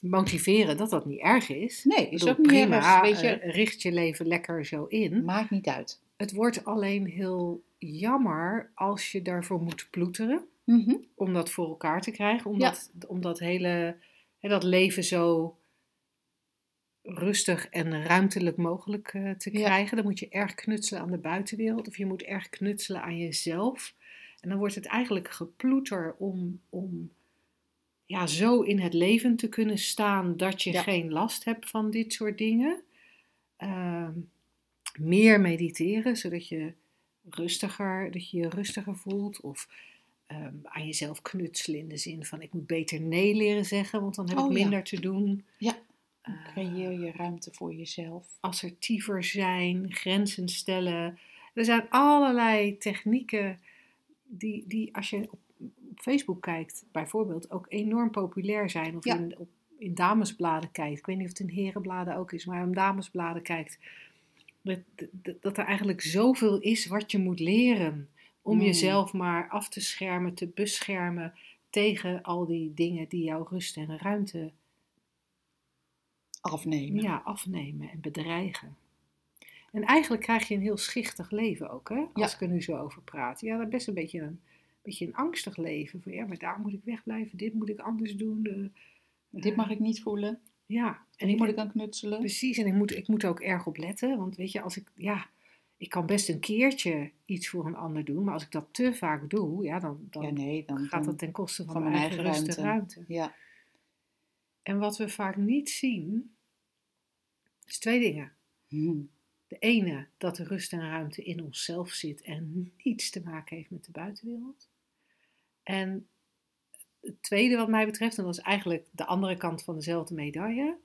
motiveren 0.00 0.76
dat 0.76 0.90
dat 0.90 1.06
niet 1.06 1.20
erg 1.20 1.48
is. 1.48 1.84
Nee, 1.84 2.04
is 2.08 2.10
bedoel, 2.10 2.28
ook 2.28 2.38
niet 2.38 2.46
prima, 2.46 2.76
erg, 2.76 3.00
weet 3.00 3.20
je. 3.20 3.28
eh, 3.38 3.54
richt 3.54 3.82
je 3.82 3.92
leven 3.92 4.26
lekker 4.26 4.66
zo 4.66 4.84
in. 4.84 5.24
Maakt 5.24 5.50
niet 5.50 5.66
uit. 5.66 6.00
Het 6.16 6.32
wordt 6.32 6.64
alleen 6.64 7.06
heel 7.06 7.62
jammer 7.78 8.70
als 8.74 9.12
je 9.12 9.22
daarvoor 9.22 9.60
moet 9.62 9.86
ploeteren 9.90 10.44
Mhm. 10.64 10.94
om 11.14 11.32
dat 11.32 11.50
voor 11.50 11.68
elkaar 11.68 12.00
te 12.00 12.10
krijgen. 12.10 12.50
Om, 12.50 12.58
dat, 12.58 12.90
om 13.06 13.20
dat 13.20 13.38
hele 13.38 13.96
hè, 14.38 14.48
dat 14.48 14.62
leven 14.62 15.04
zo 15.04 15.56
rustig 17.02 17.68
en 17.68 18.02
ruimtelijk 18.04 18.56
mogelijk 18.56 19.08
eh, 19.14 19.30
te 19.30 19.52
Ja. 19.58 19.64
krijgen. 19.64 19.96
Dan 19.96 20.04
moet 20.06 20.18
je 20.18 20.28
erg 20.28 20.54
knutselen 20.54 21.02
aan 21.02 21.10
de 21.10 21.18
buitenwereld 21.18 21.88
of 21.88 21.96
je 21.96 22.06
moet 22.06 22.22
erg 22.22 22.48
knutselen 22.48 23.02
aan 23.02 23.18
jezelf. 23.18 23.94
En 24.40 24.48
dan 24.48 24.58
wordt 24.58 24.74
het 24.74 24.86
eigenlijk 24.86 25.30
geploeter 25.30 26.14
om, 26.18 26.60
om 26.70 27.10
ja, 28.08 28.26
zo 28.26 28.60
in 28.60 28.78
het 28.80 28.92
leven 28.94 29.36
te 29.36 29.48
kunnen 29.48 29.78
staan 29.78 30.36
dat 30.36 30.62
je 30.62 30.72
Ja. 30.72 30.82
geen 30.82 31.10
last 31.12 31.44
hebt 31.44 31.68
van 31.70 31.90
dit 31.90 32.12
soort 32.12 32.38
dingen. 32.38 32.82
Ehm, 33.56 34.12
meer 34.98 35.40
mediteren, 35.40 36.16
zodat 36.16 36.48
je 36.48 36.72
rustiger, 37.30 38.10
dat 38.12 38.30
je 38.30 38.36
je 38.38 38.48
rustiger 38.48 38.96
voelt. 38.96 39.40
Of 39.40 39.68
ehm, 40.26 40.54
aan 40.62 40.86
jezelf 40.86 41.22
knutselen 41.22 41.78
in 41.80 41.88
de 41.88 41.96
zin 41.96 42.24
van 42.24 42.42
ik 42.42 42.52
moet 42.52 42.66
beter 42.66 43.00
nee 43.00 43.34
leren 43.34 43.64
zeggen, 43.64 44.00
want 44.00 44.14
dan 44.14 44.28
heb 44.28 44.38
Oh, 44.38 44.50
ik 44.50 44.56
ja. 44.56 44.62
minder 44.62 44.82
te 44.84 45.00
doen. 45.00 45.44
Ja. 45.58 45.78
Eh, 46.20 46.34
Creëer 46.52 46.92
je 46.92 47.12
ruimte 47.12 47.50
voor 47.52 47.74
jezelf. 47.74 48.26
assertiever 48.40 49.24
zijn, 49.24 49.92
grenzen 49.94 50.48
stellen. 50.48 51.18
Er 51.54 51.64
zijn 51.64 51.86
allerlei 51.90 52.78
technieken 52.78 53.60
die, 54.24 54.64
die 54.66 54.94
als 54.96 55.10
je 55.10 55.22
op, 55.30 55.38
op 55.98 56.04
Facebook 56.04 56.42
kijkt, 56.42 56.84
bijvoorbeeld, 56.92 57.50
ook 57.50 57.66
enorm 57.68 58.10
populair 58.10 58.70
zijn. 58.70 58.96
Of 58.96 59.04
Ja. 59.04 59.16
in, 59.16 59.38
op, 59.38 59.48
in 59.78 59.94
damesbladen 59.94 60.70
kijkt. 60.70 60.98
Ik 60.98 61.06
weet 61.06 61.16
niet 61.16 61.24
of 61.30 61.38
het 61.38 61.48
in 61.48 61.54
herenbladen 61.54 62.16
ook 62.16 62.32
is, 62.32 62.44
maar 62.46 62.62
in 62.62 62.72
damesbladen 62.72 63.42
kijkt. 63.42 63.78
Dat, 64.62 64.78
dat, 65.12 65.42
dat 65.42 65.58
er 65.58 65.64
eigenlijk 65.64 66.00
zoveel 66.00 66.58
is 66.60 66.86
wat 66.86 67.10
je 67.12 67.18
moet 67.18 67.40
leren. 67.40 68.08
Om 68.42 68.56
Mm. 68.56 68.62
jezelf 68.64 69.12
maar 69.12 69.48
af 69.48 69.68
te 69.68 69.80
schermen, 69.80 70.34
te 70.34 70.46
beschermen 70.46 71.34
tegen 71.70 72.22
al 72.22 72.46
die 72.46 72.74
dingen 72.74 73.08
die 73.08 73.24
jouw 73.24 73.46
rust 73.50 73.76
en 73.76 73.98
ruimte 73.98 74.52
Afnemen. 76.40 77.02
ja, 77.02 77.20
afnemen 77.24 77.90
en 77.90 78.00
bedreigen. 78.00 78.76
En 79.72 79.82
eigenlijk 79.84 80.22
krijg 80.22 80.48
je 80.48 80.54
een 80.54 80.60
heel 80.60 80.76
schichtig 80.76 81.30
leven 81.30 81.70
ook, 81.70 81.88
hè? 81.88 82.04
Als 82.12 82.30
Ja. 82.30 82.36
ik 82.36 82.40
er 82.40 82.48
nu 82.48 82.62
zo 82.62 82.76
over 82.76 83.02
praat. 83.02 83.40
Ja, 83.40 83.56
dat 83.56 83.66
is 83.66 83.72
best 83.72 83.88
een 83.88 83.94
beetje 83.94 84.20
een, 84.20 84.40
beetje 84.88 85.06
een 85.06 85.14
angstig 85.14 85.56
leven. 85.56 86.02
Van 86.02 86.12
ja, 86.12 86.26
maar 86.26 86.38
daar 86.38 86.60
moet 86.60 86.72
ik 86.72 86.84
wegblijven, 86.84 87.38
dit 87.38 87.54
moet 87.54 87.68
ik 87.68 87.78
anders 87.78 88.16
doen. 88.16 88.44
eh, 88.44 88.64
Dit 89.42 89.56
mag 89.56 89.70
ik 89.70 89.78
niet 89.78 90.00
voelen. 90.02 90.40
Ja, 90.66 91.06
En 91.16 91.28
ik, 91.28 91.36
moet 91.38 91.48
ik 91.48 91.56
aan 91.56 91.70
knutselen. 91.70 92.18
precies. 92.18 92.58
En 92.58 92.66
ik 92.66 92.72
moet, 92.74 92.96
ik 92.96 93.08
moet 93.08 93.24
ook 93.24 93.40
erg 93.40 93.66
op 93.66 93.76
letten. 93.76 94.18
Want 94.18 94.36
weet 94.36 94.52
je, 94.52 94.60
als 94.60 94.76
ik, 94.76 94.90
ja, 94.94 95.28
ik 95.76 95.88
kan 95.88 96.06
best 96.06 96.28
een 96.28 96.40
keertje 96.40 97.10
iets 97.24 97.48
voor 97.48 97.66
een 97.66 97.74
ander 97.76 98.04
doen. 98.04 98.24
Maar 98.24 98.34
als 98.34 98.42
ik 98.44 98.50
dat 98.50 98.68
te 98.70 98.94
vaak 98.94 99.30
doe, 99.30 99.64
ja, 99.64 99.78
dan, 99.78 100.06
dan 100.10 100.22
Ja, 100.22 100.30
nee, 100.30 100.64
dan, 100.66 100.78
gaat 100.78 100.90
dan- 100.90 101.02
dat 101.10 101.18
ten 101.18 101.30
koste 101.30 101.64
van, 101.64 101.72
van 101.72 101.82
mijn 101.82 101.94
eigen, 101.94 102.24
eigen 102.24 102.44
rust 102.44 102.58
en 102.58 102.64
ruimte. 102.64 102.94
ruimte. 102.94 103.12
Ja, 103.14 103.34
En 104.62 104.78
wat 104.78 104.96
we 104.96 105.08
vaak 105.08 105.36
niet 105.36 105.70
zien, 105.70 106.34
is 107.66 107.78
twee 107.78 108.00
dingen. 108.00 108.32
Hm. 108.68 109.00
De 109.46 109.58
ene, 109.58 110.06
dat 110.18 110.36
de 110.36 110.44
rust 110.44 110.72
en 110.72 110.80
ruimte 110.80 111.22
in 111.24 111.42
onszelf 111.42 111.90
zit 111.90 112.20
en 112.22 112.72
niets 112.82 113.10
te 113.10 113.22
maken 113.22 113.56
heeft 113.56 113.70
met 113.70 113.84
de 113.84 113.90
buitenwereld. 113.90 114.68
En 115.68 116.08
het 117.00 117.22
tweede 117.22 117.56
wat 117.56 117.68
mij 117.68 117.86
betreft, 117.86 118.18
en 118.18 118.24
dat 118.24 118.38
is 118.38 118.40
eigenlijk 118.40 118.86
de 118.90 119.04
andere 119.04 119.36
kant 119.36 119.62
van 119.62 119.74
dezelfde 119.74 120.14
medaille, 120.14 120.76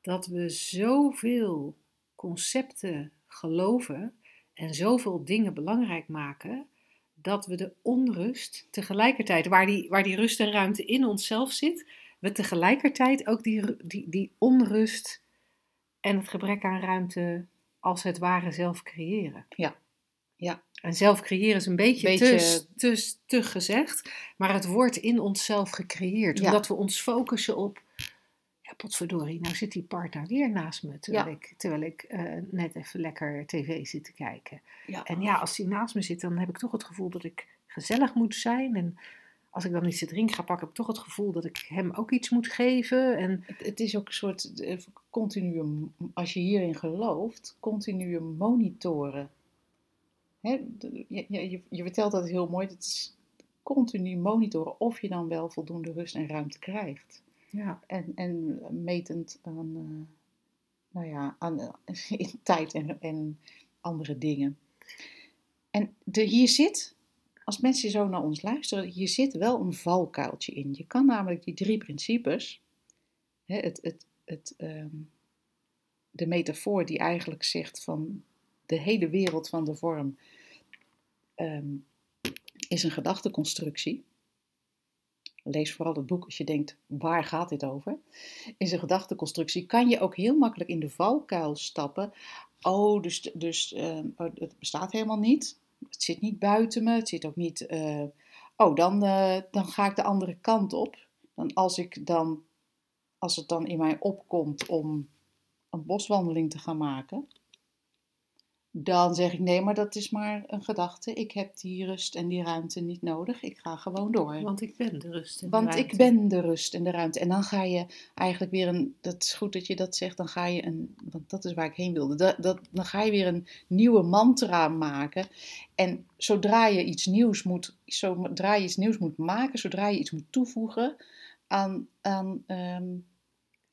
dat 0.00 0.26
we 0.26 0.48
zoveel 0.48 1.76
concepten 2.14 3.12
geloven 3.26 4.14
en 4.54 4.74
zoveel 4.74 5.24
dingen 5.24 5.54
belangrijk 5.54 6.08
maken, 6.08 6.66
dat 7.14 7.46
we 7.46 7.54
de 7.54 7.72
onrust 7.82 8.68
tegelijkertijd, 8.70 9.46
waar 9.46 9.66
die, 9.66 9.88
waar 9.88 10.02
die 10.02 10.16
rust 10.16 10.40
en 10.40 10.52
ruimte 10.52 10.84
in 10.84 11.04
onszelf 11.04 11.52
zit, 11.52 11.90
we 12.18 12.32
tegelijkertijd 12.32 13.26
ook 13.26 13.42
die, 13.42 13.86
die, 13.86 14.08
die 14.08 14.32
onrust 14.38 15.22
en 16.00 16.16
het 16.16 16.28
gebrek 16.28 16.64
aan 16.64 16.80
ruimte 16.80 17.46
als 17.80 18.02
het 18.02 18.18
ware 18.18 18.52
zelf 18.52 18.82
creëren. 18.82 19.46
Ja. 19.48 19.76
Ja. 20.36 20.62
En 20.82 20.94
zelf 20.94 21.20
creëren 21.20 21.56
is 21.56 21.66
een 21.66 21.76
beetje, 21.76 22.06
Beetje- 22.06 22.36
Te, 22.36 22.66
te, 22.76 23.14
te 23.26 23.42
gezegd, 23.42 24.12
maar 24.36 24.52
het 24.52 24.66
wordt 24.66 24.96
in 24.96 25.20
onszelf 25.20 25.70
gecreëerd. 25.70 26.38
Ja. 26.38 26.44
Omdat 26.46 26.68
we 26.68 26.74
ons 26.74 27.00
focussen 27.00 27.56
op, 27.56 27.82
ja 28.62 28.72
potverdorie, 28.76 29.40
nou 29.40 29.54
zit 29.54 29.72
die 29.72 29.82
partner 29.82 30.26
weer 30.26 30.50
naast 30.50 30.82
me, 30.82 30.98
terwijl 30.98 31.26
Ja. 31.26 31.30
ik, 31.32 31.54
terwijl 31.56 31.82
ik 31.82 32.02
eh, 32.02 32.22
net 32.50 32.74
even 32.76 33.00
lekker 33.00 33.46
tv 33.46 33.86
zit 33.86 34.04
te 34.04 34.12
kijken. 34.12 34.60
ja. 34.86 35.04
En 35.04 35.20
ja, 35.22 35.34
als 35.34 35.56
die 35.56 35.66
naast 35.66 35.94
me 35.94 36.02
zit, 36.02 36.20
dan 36.20 36.38
heb 36.38 36.48
ik 36.48 36.58
toch 36.58 36.72
het 36.72 36.84
gevoel 36.84 37.08
dat 37.10 37.24
ik 37.24 37.46
gezellig 37.66 38.14
moet 38.14 38.34
zijn. 38.34 38.76
En 38.76 38.98
als 39.50 39.64
ik 39.64 39.72
dan 39.72 39.86
iets 39.86 39.98
te 39.98 40.06
drinken 40.06 40.34
ga 40.34 40.42
pakken, 40.42 40.66
heb 40.66 40.68
ik 40.78 40.84
toch 40.84 40.94
het 40.96 41.04
gevoel 41.04 41.32
dat 41.32 41.44
ik 41.44 41.64
hem 41.68 41.90
ook 41.92 42.10
iets 42.10 42.30
moet 42.30 42.48
geven. 42.52 43.16
En 43.18 43.42
Het, 43.46 43.66
het 43.66 43.80
is 43.80 43.96
ook 43.96 44.06
een 44.06 44.12
soort 44.14 44.60
eh, 44.60 44.76
continue, 45.10 45.88
als 46.14 46.32
je 46.32 46.40
hierin 46.40 46.74
gelooft, 46.76 47.56
continue 47.60 48.20
monitoren. 48.20 49.30
Je, 50.40 50.66
je, 51.08 51.60
je 51.70 51.82
vertelt 51.82 52.12
dat 52.12 52.28
heel 52.28 52.48
mooi, 52.48 52.66
het 52.66 52.78
is 52.78 53.14
continu 53.62 54.16
monitoren 54.16 54.80
of 54.80 55.00
je 55.00 55.08
dan 55.08 55.28
wel 55.28 55.50
voldoende 55.50 55.92
rust 55.92 56.14
en 56.14 56.28
ruimte 56.28 56.58
krijgt. 56.58 57.22
ja, 57.50 57.80
En, 57.86 58.12
en 58.14 58.58
metend 58.70 59.38
aan, 59.42 59.76
eh, 59.76 60.16
nou 60.90 61.06
ja, 61.06 61.36
aan 61.38 61.60
eh, 61.60 62.10
in 62.20 62.40
tijd 62.42 62.74
en, 62.74 63.00
en 63.00 63.38
andere 63.80 64.18
dingen. 64.18 64.58
En 65.70 65.94
de, 66.04 66.22
hier 66.22 66.48
zit, 66.48 66.94
als 67.44 67.60
mensen 67.60 67.90
zo 67.90 68.08
naar 68.08 68.22
ons 68.22 68.42
luisteren, 68.42 68.84
hier 68.84 69.08
zit 69.08 69.32
wel 69.32 69.60
een 69.60 69.74
valkuiltje 69.74 70.52
in. 70.52 70.74
Je 70.74 70.86
kan 70.86 71.06
namelijk 71.06 71.44
die 71.44 71.54
drie 71.54 71.78
principes, 71.78 72.62
het, 73.44 73.78
het, 73.82 74.06
het, 74.24 74.54
ehm, 74.56 74.88
de 76.10 76.26
metafoor 76.26 76.86
die 76.86 76.98
eigenlijk 76.98 77.44
zegt 77.44 77.84
van 77.84 78.22
de 78.70 78.80
hele 78.80 79.08
wereld 79.08 79.48
van 79.48 79.64
de 79.64 79.74
vorm 79.74 80.18
ehm, 81.34 81.74
is 82.68 82.82
een 82.82 82.90
gedachteconstructie. 82.90 84.04
Lees 85.42 85.74
vooral 85.74 85.94
het 85.94 86.06
boek 86.06 86.24
als 86.24 86.36
je 86.36 86.44
denkt, 86.44 86.76
waar 86.86 87.24
gaat 87.24 87.48
dit 87.48 87.64
over? 87.64 87.98
Is 88.56 88.72
een 88.72 88.78
gedachteconstructie. 88.78 89.66
Kan 89.66 89.88
je 89.88 90.00
ook 90.00 90.16
heel 90.16 90.36
makkelijk 90.36 90.70
in 90.70 90.80
de 90.80 90.90
valkuil 90.90 91.56
stappen. 91.56 92.12
Oh, 92.60 93.02
dus, 93.02 93.20
dus 93.34 93.72
ehm, 93.72 94.06
oh, 94.16 94.30
het 94.34 94.58
bestaat 94.58 94.92
helemaal 94.92 95.18
niet. 95.18 95.58
Het 95.90 96.02
zit 96.02 96.20
niet 96.20 96.38
buiten 96.38 96.84
me. 96.84 96.92
Het 96.92 97.08
zit 97.08 97.24
ook 97.24 97.36
niet. 97.36 97.66
eh, 97.66 98.04
oh, 98.56 98.74
dan, 98.74 99.02
eh, 99.02 99.40
dan 99.50 99.66
ga 99.66 99.86
ik 99.86 99.96
de 99.96 100.02
andere 100.02 100.36
kant 100.40 100.72
op. 100.72 100.96
Dan 101.34 101.54
als 101.54 101.78
ik 101.78 102.06
dan, 102.06 102.42
als 103.18 103.36
het 103.36 103.48
dan 103.48 103.66
in 103.66 103.78
mij 103.78 103.96
opkomt 104.00 104.66
om 104.66 105.08
een 105.70 105.86
boswandeling 105.86 106.50
te 106.50 106.58
gaan 106.58 106.76
maken, 106.76 107.28
dan 108.72 109.14
zeg 109.14 109.32
ik 109.32 109.38
nee, 109.38 109.60
maar 109.60 109.74
dat 109.74 109.94
is 109.94 110.10
maar 110.10 110.44
een 110.46 110.62
gedachte. 110.62 111.12
Ik 111.12 111.32
heb 111.32 111.56
die 111.56 111.84
rust 111.84 112.14
en 112.14 112.28
die 112.28 112.42
ruimte 112.42 112.80
niet 112.80 113.02
nodig. 113.02 113.42
Ik 113.42 113.58
ga 113.58 113.76
gewoon 113.76 114.12
door. 114.12 114.40
want 114.42 114.60
ik 114.60 114.76
ben 114.76 114.98
de 114.98 115.10
rust 115.10 115.42
en 115.42 115.50
de 115.50 115.56
Want 115.56 115.74
ruimte. 115.74 115.92
ik 115.92 115.96
ben 115.96 116.28
de 116.28 116.40
rust 116.40 116.74
en 116.74 116.84
de 116.84 116.90
ruimte. 116.90 117.20
En 117.20 117.28
dan 117.28 117.42
ga 117.42 117.62
je 117.62 117.86
eigenlijk 118.14 118.52
weer 118.52 118.68
een. 118.68 118.94
Dat 119.00 119.22
is 119.22 119.32
goed 119.32 119.52
dat 119.52 119.66
je 119.66 119.76
dat 119.76 119.96
zegt. 119.96 120.16
Dan 120.16 120.28
ga 120.28 120.46
je 120.46 120.66
een. 120.66 120.94
Want 121.10 121.30
dat 121.30 121.44
is 121.44 121.54
waar 121.54 121.66
ik 121.66 121.74
heen 121.74 121.92
wilde. 121.92 122.14
Dat, 122.14 122.36
dat, 122.38 122.60
dan 122.70 122.84
ga 122.84 123.02
je 123.02 123.10
weer 123.10 123.26
een 123.26 123.46
nieuwe 123.66 124.02
mantra 124.02 124.68
maken. 124.68 125.26
En 125.74 126.06
zodra 126.16 126.66
je 126.66 126.84
iets 126.84 127.06
nieuws 127.06 127.42
moet. 127.42 127.76
Zodra 127.84 128.54
je 128.54 128.64
iets 128.64 128.76
nieuws 128.76 128.98
moet 128.98 129.16
maken. 129.16 129.58
Zodra 129.58 129.88
je 129.88 129.98
iets 129.98 130.10
moet 130.10 130.26
toevoegen 130.30 130.96
aan. 131.46 131.88
aan 132.00 132.42
ehm, 132.46 132.86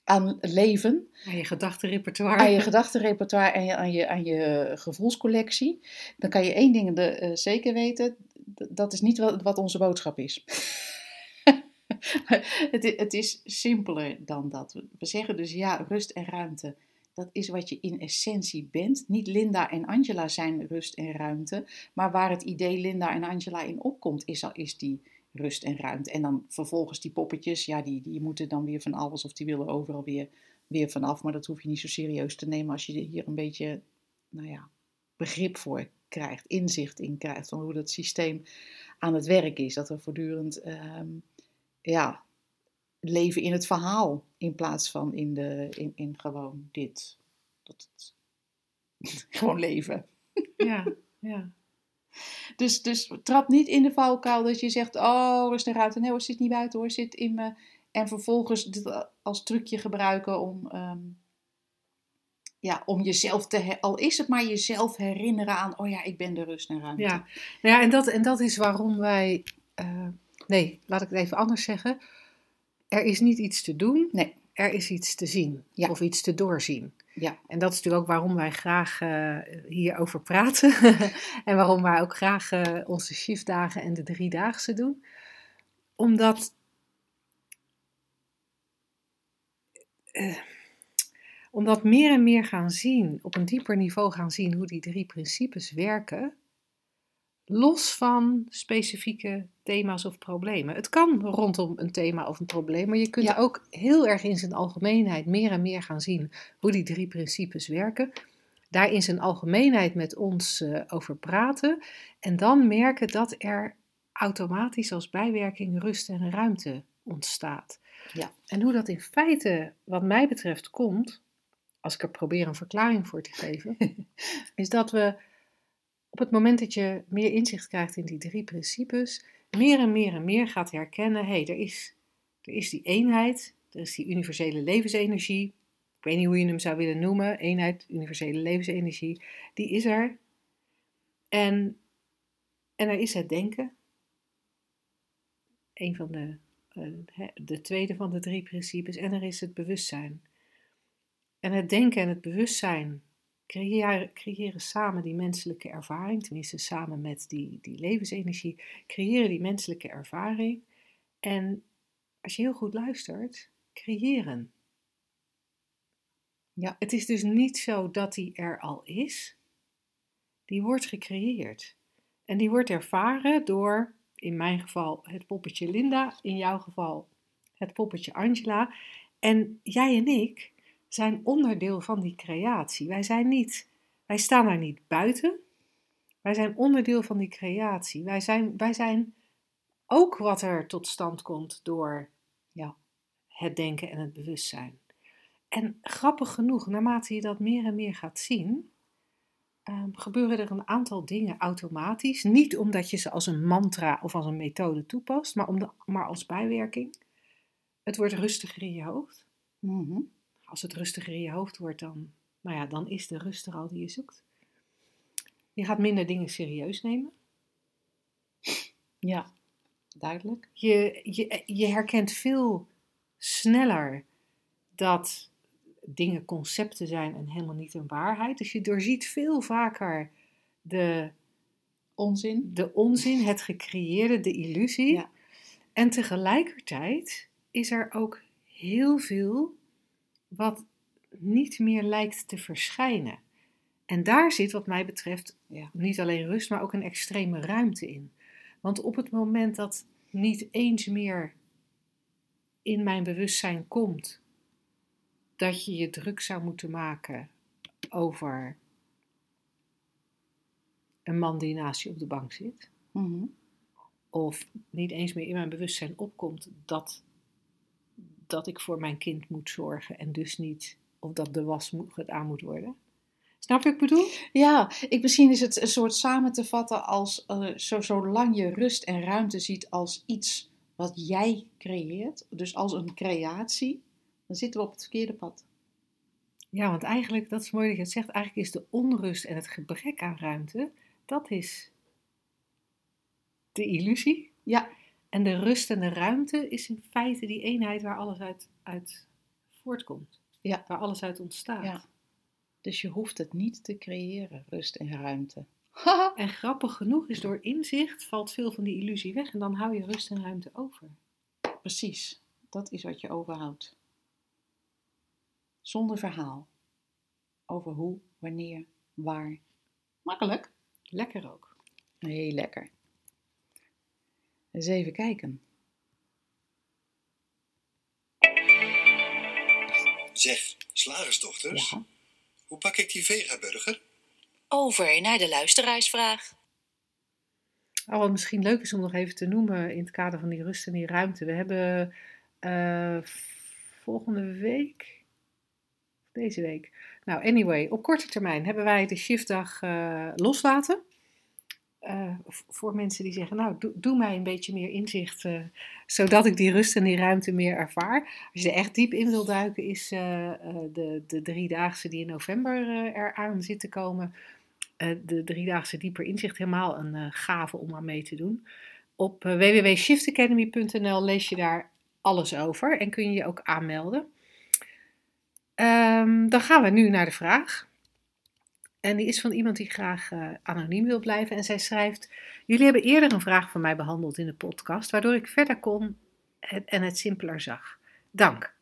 aan 0.07 0.37
leven, 0.41 1.07
Aan 1.25 1.37
je 1.37 1.45
gedachtenrepertoire. 1.45 2.37
aan 2.37 2.51
je 2.51 2.59
gedachtenrepertoire 2.61 3.51
en 3.51 3.77
aan, 3.77 3.91
je, 3.91 4.07
aan 4.07 4.23
je 4.25 4.71
gevoelscollectie, 4.75 5.79
dan 6.17 6.29
kan 6.29 6.43
je 6.43 6.53
één 6.53 6.71
ding 6.71 6.95
de, 6.95 7.01
eh, 7.01 7.29
zeker 7.33 7.73
weten: 7.73 8.15
dat 8.69 8.93
is 8.93 9.01
niet 9.01 9.17
wat, 9.17 9.41
wat 9.41 9.57
onze 9.57 9.77
boodschap 9.77 10.19
is. 10.19 10.43
het, 12.71 12.93
het 12.97 13.13
is 13.13 13.41
simpeler 13.43 14.17
dan 14.25 14.49
dat. 14.49 14.73
We- 14.73 14.83
We 14.99 15.05
zeggen 15.05 15.37
dus 15.37 15.53
ja, 15.53 15.85
rust 15.89 16.09
en 16.09 16.25
ruimte. 16.25 16.75
Dat 17.13 17.29
is 17.31 17.47
wat 17.49 17.69
je 17.69 17.77
in 17.81 17.99
essentie 17.99 18.67
bent. 18.71 19.03
Niet 19.07 19.27
Linda 19.27 19.69
en 19.71 19.85
Angela 19.85 20.27
zijn 20.27 20.67
rust 20.67 20.93
en 20.93 21.11
ruimte. 21.11 21.65
Maar 21.93 22.11
waar 22.11 22.29
het 22.29 22.43
idee 22.43 22.77
Linda 22.77 23.13
en 23.13 23.23
Angela 23.23 23.61
in 23.63 23.81
opkomt, 23.83 24.23
is, 24.25 24.43
al- 24.43 24.51
is 24.53 24.77
die 24.77 25.01
rust 25.37 25.63
en 25.63 25.77
ruimte. 25.77 26.11
En 26.11 26.21
dan 26.21 26.45
vervolgens 26.47 26.99
die 26.99 27.11
poppetjes, 27.11 27.65
ja, 27.65 27.81
die, 27.81 28.01
die 28.01 28.21
moeten 28.21 28.49
dan 28.49 28.65
weer 28.65 28.81
van 28.81 28.93
alles 28.93 29.25
of 29.25 29.33
die 29.33 29.45
willen 29.45 29.67
overal 29.67 30.03
weer, 30.03 30.27
weer 30.67 30.89
vanaf. 30.89 31.23
Maar 31.23 31.33
dat 31.33 31.45
hoef 31.45 31.61
je 31.61 31.69
niet 31.69 31.79
zo 31.79 31.87
serieus 31.87 32.35
te 32.35 32.47
nemen 32.47 32.71
als 32.71 32.85
je 32.85 32.99
hier 32.99 33.27
een 33.27 33.35
beetje, 33.35 33.81
nou 34.29 34.47
ja, 34.47 34.69
begrip 35.15 35.57
voor 35.57 35.89
krijgt, 36.07 36.45
inzicht 36.45 36.99
in 36.99 37.17
krijgt 37.17 37.49
van 37.49 37.61
hoe 37.61 37.73
dat 37.73 37.89
systeem 37.89 38.43
aan 38.99 39.13
het 39.13 39.25
werk 39.25 39.59
is. 39.59 39.73
Dat 39.73 39.89
we 39.89 39.99
voortdurend, 39.99 40.61
ehm, 40.61 41.07
ja, 41.81 42.23
leven 42.99 43.41
in 43.41 43.51
het 43.51 43.67
verhaal 43.67 44.23
in 44.37 44.55
plaats 44.55 44.91
van 44.91 45.13
in, 45.13 45.33
de, 45.33 45.67
in, 45.69 45.91
in 45.95 46.19
gewoon 46.19 46.69
dit. 46.71 47.17
Dat 47.63 47.89
het, 47.91 48.13
gewoon 49.39 49.59
leven. 49.59 50.05
Ja, 50.57 50.93
ja. 51.19 51.51
Dus, 52.55 52.81
dus 52.81 53.11
trap 53.23 53.47
niet 53.47 53.67
in 53.67 53.83
de 53.83 53.91
valkuil 53.93 54.43
dat 54.43 54.59
je 54.59 54.69
zegt, 54.69 54.95
oh, 54.95 55.45
rust 55.49 55.67
en 55.67 55.73
ruimte. 55.73 55.99
Nee 55.99 56.09
hoor, 56.09 56.21
zit 56.21 56.39
niet 56.39 56.49
buiten 56.49 56.79
hoor, 56.79 56.91
zit 56.91 57.15
in 57.15 57.33
me. 57.33 57.53
En 57.91 58.07
vervolgens 58.07 58.63
dit 58.65 59.07
als 59.21 59.43
trucje 59.43 59.77
gebruiken 59.77 60.39
om, 60.41 60.67
ehm, 60.71 60.97
ja, 62.59 62.83
om 62.85 63.01
jezelf 63.01 63.47
te, 63.47 63.77
al 63.81 63.95
is 63.97 64.17
het 64.17 64.27
maar 64.27 64.45
jezelf 64.45 64.95
herinneren 64.97 65.57
aan, 65.57 65.79
oh 65.79 65.89
ja, 65.89 66.03
ik 66.03 66.17
ben 66.17 66.33
de 66.33 66.43
rust 66.43 66.69
en 66.69 66.81
ruimte. 66.81 67.01
Ja, 67.01 67.15
nou 67.61 67.75
ja 67.75 67.81
en, 67.81 67.89
dat, 67.89 68.07
en 68.07 68.21
dat 68.21 68.39
is 68.39 68.57
waarom 68.57 68.97
wij. 68.97 69.43
eh, 69.75 70.07
nee, 70.47 70.79
laat 70.85 71.01
ik 71.01 71.09
het 71.09 71.19
even 71.19 71.37
anders 71.37 71.63
zeggen. 71.63 71.97
Er 72.87 73.03
is 73.03 73.19
niet 73.19 73.37
iets 73.37 73.61
te 73.63 73.75
doen, 73.75 74.09
Nee. 74.11 74.33
er 74.53 74.73
is 74.73 74.89
iets 74.89 75.15
te 75.15 75.25
zien 75.25 75.63
Ja. 75.71 75.89
of 75.89 76.01
iets 76.01 76.21
te 76.21 76.33
doorzien. 76.33 76.93
Ja. 77.19 77.39
En 77.47 77.59
dat 77.59 77.71
is 77.71 77.75
natuurlijk 77.75 78.03
ook 78.03 78.09
waarom 78.09 78.35
wij 78.35 78.51
graag 78.51 79.01
eh, 79.01 79.37
hierover 79.67 80.21
praten. 80.21 80.73
en 81.45 81.55
waarom 81.55 81.81
wij 81.81 82.01
ook 82.01 82.15
graag 82.15 82.51
eh, 82.51 82.89
onze 82.89 83.13
shiftdagen 83.13 83.81
en 83.81 83.93
de 83.93 84.03
driedaagse 84.03 84.73
doen. 84.73 85.03
Omdat. 85.95 86.55
eh, 90.11 90.37
omdat 91.51 91.83
meer 91.83 92.11
en 92.11 92.23
meer 92.23 92.45
gaan 92.45 92.69
zien, 92.69 93.19
op 93.21 93.35
een 93.35 93.45
dieper 93.45 93.77
niveau 93.77 94.11
gaan 94.11 94.31
zien 94.31 94.53
hoe 94.53 94.65
die 94.65 94.81
drie 94.81 95.05
principes 95.05 95.71
werken, 95.71 96.33
los 97.49 97.93
van 97.93 98.45
specifieke 98.49 99.45
thema's 99.63 100.05
of 100.05 100.17
problemen. 100.17 100.75
Het 100.75 100.89
kan 100.89 101.21
rondom 101.21 101.73
een 101.75 101.91
thema 101.91 102.27
of 102.27 102.39
een 102.39 102.45
probleem, 102.45 102.87
maar 102.87 102.97
je 102.97 103.09
kunt 103.09 103.27
Ja. 103.27 103.35
ook 103.35 103.65
heel 103.69 104.07
erg 104.07 104.23
in 104.23 104.37
zijn 104.37 104.53
algemeenheid 104.53 105.25
meer 105.25 105.51
en 105.51 105.61
meer 105.61 105.83
gaan 105.83 106.01
zien 106.01 106.31
hoe 106.59 106.71
die 106.71 106.83
drie 106.83 107.07
principes 107.07 107.67
werken. 107.67 108.11
Daar 108.69 108.91
in 108.91 109.01
zijn 109.01 109.19
algemeenheid 109.19 109.95
met 109.95 110.15
ons 110.15 110.61
eh, 110.61 110.81
over 110.87 111.15
praten 111.15 111.83
en 112.19 112.35
dan 112.35 112.67
merken 112.67 113.07
dat 113.07 113.35
er 113.37 113.75
automatisch 114.11 114.91
als 114.91 115.09
bijwerking 115.09 115.81
rust 115.81 116.09
en 116.09 116.31
ruimte 116.31 116.83
ontstaat. 117.03 117.79
Ja. 118.13 118.31
En 118.45 118.61
hoe 118.61 118.73
dat 118.73 118.87
in 118.87 119.01
feite, 119.01 119.73
wat 119.83 120.03
mij 120.03 120.27
betreft, 120.27 120.69
komt, 120.69 121.21
als 121.79 121.93
ik 121.93 122.01
er 122.01 122.09
probeer 122.09 122.47
een 122.47 122.55
verklaring 122.55 123.07
voor 123.07 123.21
te 123.21 123.33
geven, 123.33 123.77
is 124.55 124.69
dat 124.69 124.91
we 124.91 125.13
op 126.17 126.23
het 126.23 126.31
moment 126.31 126.59
dat 126.59 126.73
je 126.73 127.03
meer 127.07 127.31
inzicht 127.31 127.67
krijgt 127.67 127.95
in 127.95 128.05
die 128.05 128.17
drie 128.17 128.43
principes, 128.43 129.25
meer 129.57 129.79
en 129.79 129.91
meer 129.91 130.13
en 130.13 130.23
meer 130.23 130.47
gaat 130.47 130.71
herkennen: 130.71 131.25
hé, 131.25 131.31
hey, 131.31 131.47
er, 131.47 131.55
is, 131.55 131.95
er 132.41 132.53
is 132.53 132.69
die 132.69 132.81
eenheid, 132.81 133.55
er 133.71 133.79
is 133.79 133.95
die 133.95 134.07
universele 134.07 134.61
levensenergie. 134.61 135.53
Ik 135.97 136.03
weet 136.03 136.17
niet 136.17 136.25
hoe 136.25 136.39
je 136.39 136.45
hem 136.45 136.59
zou 136.59 136.77
willen 136.77 136.99
noemen, 136.99 137.37
eenheid, 137.37 137.85
universele 137.89 138.39
levensenergie, 138.39 139.23
die 139.53 139.69
is 139.69 139.85
er. 139.85 140.17
En, 141.29 141.77
en 142.75 142.89
er 142.89 142.99
is 142.99 143.13
het 143.13 143.29
denken. 143.29 143.71
Een 145.73 145.95
van 145.95 146.11
de, 146.11 146.37
eh, 146.69 147.27
de 147.35 147.61
tweede 147.61 147.95
van 147.95 148.11
de 148.11 148.19
drie 148.19 148.43
principes. 148.43 148.95
En 148.95 149.13
er 149.13 149.23
is 149.23 149.41
het 149.41 149.53
bewustzijn. 149.53 150.21
En 151.39 151.51
het 151.51 151.69
denken 151.69 152.01
en 152.01 152.09
het 152.09 152.21
bewustzijn 152.21 153.01
creëren, 153.47 154.13
creëren 154.13 154.61
samen 154.61 155.03
die 155.03 155.15
menselijke 155.15 155.69
ervaring, 155.69 156.23
tenminste 156.23 156.57
samen 156.57 157.01
met 157.01 157.25
die, 157.29 157.59
die 157.61 157.79
levensenergie, 157.79 158.63
creëren 158.87 159.29
die 159.29 159.41
menselijke 159.41 159.89
ervaring. 159.89 160.61
En 161.19 161.63
als 162.21 162.35
je 162.35 162.41
heel 162.41 162.53
goed 162.53 162.73
luistert, 162.73 163.49
creëren. 163.73 164.51
Ja. 166.53 166.75
Het 166.79 166.93
is 166.93 167.05
dus 167.05 167.23
niet 167.23 167.57
zo 167.57 167.91
dat 167.91 168.13
die 168.13 168.33
er 168.33 168.59
al 168.59 168.81
is, 168.83 169.37
die 170.45 170.61
wordt 170.61 170.85
gecreëerd. 170.85 171.75
En 172.25 172.37
die 172.37 172.49
wordt 172.49 172.69
ervaren 172.69 173.45
door, 173.45 173.93
in 174.15 174.37
mijn 174.37 174.59
geval, 174.59 174.99
het 175.03 175.27
poppetje 175.27 175.71
Linda, 175.71 176.19
in 176.21 176.37
jouw 176.37 176.59
geval 176.59 177.07
het 177.53 177.73
poppetje 177.73 178.13
Angela. 178.13 178.73
En 179.19 179.59
jij 179.63 179.97
en 179.97 180.07
ik 180.07 180.51
zijn 180.87 181.21
onderdeel 181.23 181.81
van 181.81 181.99
die 182.01 182.15
creatie. 182.15 182.87
Wij 182.87 183.03
zijn 183.03 183.27
niet, 183.27 183.69
wij 184.05 184.17
staan 184.17 184.45
daar 184.45 184.57
niet 184.57 184.87
buiten. 184.87 185.39
Wij 186.21 186.33
zijn 186.33 186.57
onderdeel 186.57 187.03
van 187.03 187.17
die 187.17 187.27
creatie. 187.27 188.03
Wij 188.03 188.19
zijn, 188.19 188.57
wij 188.57 188.73
zijn 188.73 189.13
ook 189.85 190.17
wat 190.17 190.41
er 190.41 190.67
tot 190.67 190.87
stand 190.87 191.21
komt 191.21 191.59
door 191.63 192.09
Ja. 192.51 192.75
het 193.27 193.55
denken 193.55 193.91
en 193.91 193.99
het 193.99 194.13
bewustzijn. 194.13 194.79
En 195.47 195.77
grappig 195.81 196.33
genoeg, 196.33 196.67
naarmate 196.67 197.13
je 197.13 197.21
dat 197.21 197.39
meer 197.39 197.65
en 197.65 197.75
meer 197.75 197.95
gaat 197.95 198.19
zien, 198.19 198.71
ehm, 199.63 199.89
gebeuren 199.91 200.39
er 200.39 200.51
een 200.51 200.67
aantal 200.67 201.05
dingen 201.05 201.37
automatisch. 201.37 202.23
Niet 202.23 202.57
omdat 202.57 202.89
je 202.89 202.97
ze 202.97 203.11
als 203.11 203.27
een 203.27 203.45
mantra 203.45 203.99
of 204.03 204.15
als 204.15 204.25
een 204.25 204.37
methode 204.37 204.85
toepast, 204.85 205.35
maar, 205.35 205.47
om 205.47 205.59
de, 205.59 205.69
maar 205.85 206.05
als 206.07 206.25
bijwerking. 206.25 206.95
Het 207.83 207.97
wordt 207.97 208.13
rustiger 208.13 208.61
in 208.61 208.73
je 208.73 208.83
hoofd. 208.83 209.25
Mhm. 209.59 209.99
Als 210.47 210.61
het 210.61 210.73
rustiger 210.73 211.13
in 211.13 211.21
je 211.21 211.31
hoofd 211.31 211.57
wordt, 211.57 211.79
dan, 211.79 212.11
nou 212.41 212.57
ja, 212.57 212.65
dan 212.65 212.89
is 212.89 213.07
de 213.07 213.17
rust 213.17 213.47
er 213.47 213.53
al 213.53 213.67
die 213.67 213.79
je 213.79 213.89
zoekt. 213.89 214.23
Je 215.53 215.65
gaat 215.65 215.79
minder 215.79 216.05
dingen 216.05 216.29
serieus 216.29 216.81
nemen. 216.81 217.11
Ja, 218.99 219.31
duidelijk. 219.97 220.49
Je, 220.53 220.99
je, 221.03 221.43
je 221.45 221.67
herkent 221.67 222.11
veel 222.11 222.67
sneller 223.17 224.03
dat 224.75 225.29
dingen 225.85 226.25
concepten 226.25 226.87
zijn 226.87 227.15
en 227.15 227.29
helemaal 227.29 227.55
niet 227.55 227.73
een 227.73 227.87
waarheid. 227.87 228.37
Dus 228.37 228.51
je 228.51 228.61
doorziet 228.61 229.07
veel 229.07 229.41
vaker 229.41 230.11
de, 230.61 231.11
Onzin. 231.95 232.51
de 232.53 232.73
onzin, 232.73 233.23
het 233.23 233.41
gecreëerde, 233.41 234.19
de 234.19 234.31
illusie. 234.31 234.93
Ja. 234.93 235.09
En 235.73 235.89
tegelijkertijd 235.89 237.27
is 237.51 237.71
er 237.71 237.87
ook 237.91 238.21
heel 238.43 238.97
veel 238.97 239.56
wat 240.27 240.65
niet 241.09 241.59
meer 241.59 241.83
lijkt 241.83 242.27
te 242.27 242.37
verschijnen. 242.37 243.19
En 243.85 244.03
daar 244.03 244.31
zit, 244.31 244.51
wat 244.51 244.67
mij 244.67 244.85
betreft, 244.85 245.37
Ja. 245.47 245.69
niet 245.73 245.99
alleen 245.99 246.25
rust, 246.25 246.49
maar 246.49 246.61
ook 246.61 246.73
een 246.73 246.83
extreme 246.83 247.39
ruimte 247.41 247.87
in. 247.87 248.11
Want 248.61 248.81
op 248.81 248.95
het 248.95 249.11
moment 249.11 249.55
dat 249.55 249.85
niet 250.09 250.47
eens 250.51 250.85
meer 250.85 251.33
in 252.61 252.83
mijn 252.83 253.03
bewustzijn 253.03 253.67
komt 253.67 254.19
dat 255.35 255.65
je 255.65 255.75
je 255.75 255.89
druk 255.89 256.19
zou 256.19 256.43
moeten 256.43 256.69
maken 256.71 257.29
over 257.89 258.55
een 261.03 261.19
man 261.19 261.37
die 261.37 261.53
naast 261.55 261.81
je 261.81 261.89
op 261.89 261.99
de 261.99 262.05
bank 262.05 262.33
zit, 262.33 262.69
Mhm. 262.91 263.23
of 264.09 264.47
niet 264.69 264.91
eens 264.91 265.13
meer 265.13 265.27
in 265.27 265.33
mijn 265.33 265.49
bewustzijn 265.49 265.93
opkomt 265.95 266.49
dat, 266.65 267.03
dat 268.27 268.47
ik 268.47 268.59
voor 268.59 268.79
mijn 268.79 268.97
kind 268.97 269.29
moet 269.29 269.49
zorgen 269.49 269.99
en 269.99 270.11
dus 270.11 270.37
niet, 270.37 270.77
of 270.99 271.13
dat 271.13 271.33
de 271.33 271.43
was 271.43 271.71
moet, 271.71 271.93
gedaan 271.93 272.27
moet 272.27 272.41
worden. 272.41 272.75
Snap 273.39 273.63
je 273.63 273.71
wat 273.71 273.81
ik 273.81 273.89
bedoel? 273.89 274.05
Ja, 274.31 274.71
ik, 274.89 275.01
misschien 275.01 275.31
is 275.31 275.39
het 275.39 275.61
een 275.61 275.67
soort 275.67 275.95
samen 275.95 276.31
te 276.31 276.45
vatten 276.45 276.85
als 276.85 277.25
eh, 277.25 277.55
zo, 277.55 277.81
zolang 277.81 278.37
je 278.37 278.49
rust 278.49 278.83
en 278.83 279.01
ruimte 279.01 279.39
ziet 279.39 279.69
als 279.69 280.03
iets 280.05 280.49
wat 280.75 281.07
jij 281.07 281.45
creëert, 281.57 282.25
dus 282.29 282.55
als 282.55 282.73
een 282.73 282.93
creatie, 282.93 283.81
dan 284.25 284.35
zitten 284.35 284.59
we 284.59 284.65
op 284.65 284.71
het 284.71 284.81
verkeerde 284.81 285.13
pad. 285.13 285.43
Ja, 286.49 286.69
want 286.69 286.83
eigenlijk, 286.83 287.29
dat 287.29 287.41
is 287.41 287.51
mooi 287.51 287.67
dat 287.67 287.75
je 287.75 287.83
het 287.83 287.91
zegt, 287.91 288.09
eigenlijk 288.09 288.47
is 288.47 288.53
de 288.53 288.63
onrust 288.69 289.25
en 289.25 289.35
het 289.35 289.47
gebrek 289.47 290.01
aan 290.01 290.17
ruimte, 290.19 290.71
dat 291.05 291.31
is 291.31 291.71
de 293.51 293.65
illusie. 293.65 294.31
Ja, 294.43 294.69
En 295.09 295.23
de 295.23 295.39
rust 295.39 295.69
en 295.69 295.79
de 295.79 295.89
ruimte 295.89 296.47
is 296.47 296.69
in 296.69 296.83
feite 296.89 297.25
die 297.25 297.41
eenheid 297.41 297.81
waar 297.81 297.97
alles 297.97 298.19
uit, 298.19 298.49
uit 298.63 299.07
voortkomt. 299.49 300.19
Ja. 300.41 300.65
Waar 300.67 300.77
alles 300.77 301.03
uit 301.03 301.19
ontstaat. 301.19 301.63
ja. 301.63 301.85
Dus 302.61 302.81
je 302.81 302.87
hoeft 302.87 303.17
het 303.17 303.33
niet 303.33 303.63
te 303.63 303.77
creëren, 303.77 304.45
rust 304.49 304.75
en 304.75 304.91
ruimte. 304.91 305.45
En 306.15 306.29
grappig 306.29 306.73
genoeg 306.73 307.07
is 307.09 307.21
door 307.21 307.37
inzicht 307.41 308.05
valt 308.05 308.31
veel 308.31 308.51
van 308.51 308.63
die 308.63 308.81
illusie 308.81 309.13
weg 309.13 309.33
en 309.33 309.39
dan 309.39 309.53
hou 309.53 309.75
je 309.75 309.85
rust 309.85 310.11
en 310.11 310.21
ruimte 310.21 310.49
over. 310.53 310.87
Precies, 311.61 312.21
dat 312.49 312.71
is 312.71 312.83
wat 312.83 313.01
je 313.01 313.09
overhoudt. 313.09 313.75
Zonder 315.61 315.97
verhaal. 315.97 316.47
Over 317.45 317.71
hoe, 317.71 317.99
wanneer, 318.19 318.65
waar. 318.93 319.39
Makkelijk. 320.01 320.51
Lekker 320.83 321.31
ook. 321.31 321.55
Heel 321.97 322.31
lekker. 322.31 322.69
Eens 324.57 324.67
even 324.67 324.91
kijken. 324.93 325.41
Zeg, 330.13 330.55
slagersdochters, 330.73 331.69
Ja. 331.69 331.83
hoe 332.47 332.57
pak 332.57 332.77
ik 332.77 332.91
die 332.91 333.05
vegaburger? 333.05 333.81
Over 334.47 335.01
naar 335.01 335.17
de 335.17 335.29
luisteraarsvraag. 335.29 336.33
Oh, 337.87 337.97
wat 337.97 338.11
misschien 338.11 338.41
leuk 338.41 338.61
is 338.61 338.73
om 338.73 338.79
nog 338.79 338.93
even 338.93 339.15
te 339.15 339.25
noemen 339.25 339.71
in 339.71 339.79
het 339.79 339.91
kader 339.91 340.19
van 340.19 340.29
die 340.29 340.43
rust 340.43 340.67
en 340.67 340.73
die 340.73 340.85
ruimte. 340.85 341.25
We 341.25 341.31
hebben 341.31 341.93
eh, 342.39 342.97
volgende 343.83 344.33
week, 344.33 345.03
deze 346.11 346.41
week. 346.41 346.71
Nou, 347.05 347.25
anyway, 347.27 347.67
op 347.67 347.83
korte 347.83 348.07
termijn 348.07 348.45
hebben 348.45 348.63
wij 348.63 348.85
de 348.85 348.95
shiftdag 348.95 349.61
uh, 349.61 350.11
loslaten. 350.15 350.81
Uh, 351.87 352.13
voor 352.49 352.75
mensen 352.75 353.03
die 353.03 353.13
zeggen, 353.13 353.37
nou, 353.37 353.55
doe, 353.75 353.97
mij 353.97 354.15
een 354.15 354.23
beetje 354.23 354.53
meer 354.53 354.69
inzicht, 354.69 355.23
uh, 355.23 355.39
zodat 355.85 356.25
ik 356.25 356.37
die 356.37 356.51
rust 356.51 356.75
en 356.75 356.83
die 356.83 356.97
ruimte 356.97 357.31
meer 357.31 357.57
ervaar. 357.57 358.29
Als 358.33 358.43
je 358.43 358.51
er 358.51 358.57
echt 358.57 358.75
diep 358.75 358.93
in 358.93 359.09
wil 359.09 359.25
duiken, 359.25 359.63
is 359.63 359.87
de, 359.87 361.01
de 361.07 361.21
driedaagse 361.21 361.89
die 361.89 362.01
in 362.01 362.07
november 362.07 362.67
eraan 362.95 363.41
zit 363.41 363.59
te 363.59 363.69
komen, 363.69 364.13
de 365.05 365.21
driedaagse 365.25 365.77
dieper 365.77 366.05
inzicht, 366.05 366.37
helemaal 366.37 366.77
een 366.77 367.11
gave 367.11 367.57
om 367.57 367.75
aan 367.75 367.85
mee 367.85 368.03
te 368.03 368.15
doen. 368.15 368.47
Op 368.95 369.23
www.shiftacademy.nl 369.23 371.03
lees 371.03 371.29
je 371.29 371.35
daar 371.35 371.69
alles 372.01 372.35
over 372.35 372.79
en 372.79 372.89
kun 372.89 373.03
je 373.03 373.11
je 373.11 373.25
ook 373.25 373.39
aanmelden. 373.43 374.07
Um, 375.55 376.29
dan 376.29 376.41
gaan 376.41 376.63
we 376.63 376.69
nu 376.69 376.89
naar 376.89 377.05
de 377.05 377.11
vraag. 377.11 377.67
En 378.79 378.97
die 378.97 379.07
is 379.07 379.21
van 379.21 379.31
iemand 379.31 379.55
die 379.55 379.69
graag 379.69 380.11
uh, 380.11 380.29
anoniem 380.43 380.85
wil 380.85 380.99
blijven. 380.99 381.35
En 381.35 381.43
zij 381.43 381.57
schrijft: 381.57 382.09
Jullie 382.45 382.63
hebben 382.63 382.83
eerder 382.83 383.13
een 383.13 383.21
vraag 383.21 383.51
van 383.51 383.61
mij 383.61 383.75
behandeld 383.75 384.17
in 384.17 384.25
de 384.25 384.33
podcast, 384.33 384.91
waardoor 384.91 385.15
ik 385.15 385.27
verder 385.27 385.59
kon 385.59 385.97
en 386.65 386.81
het 386.81 386.97
simpeler 386.97 387.41
zag. 387.41 387.79
Dank. 388.11 388.55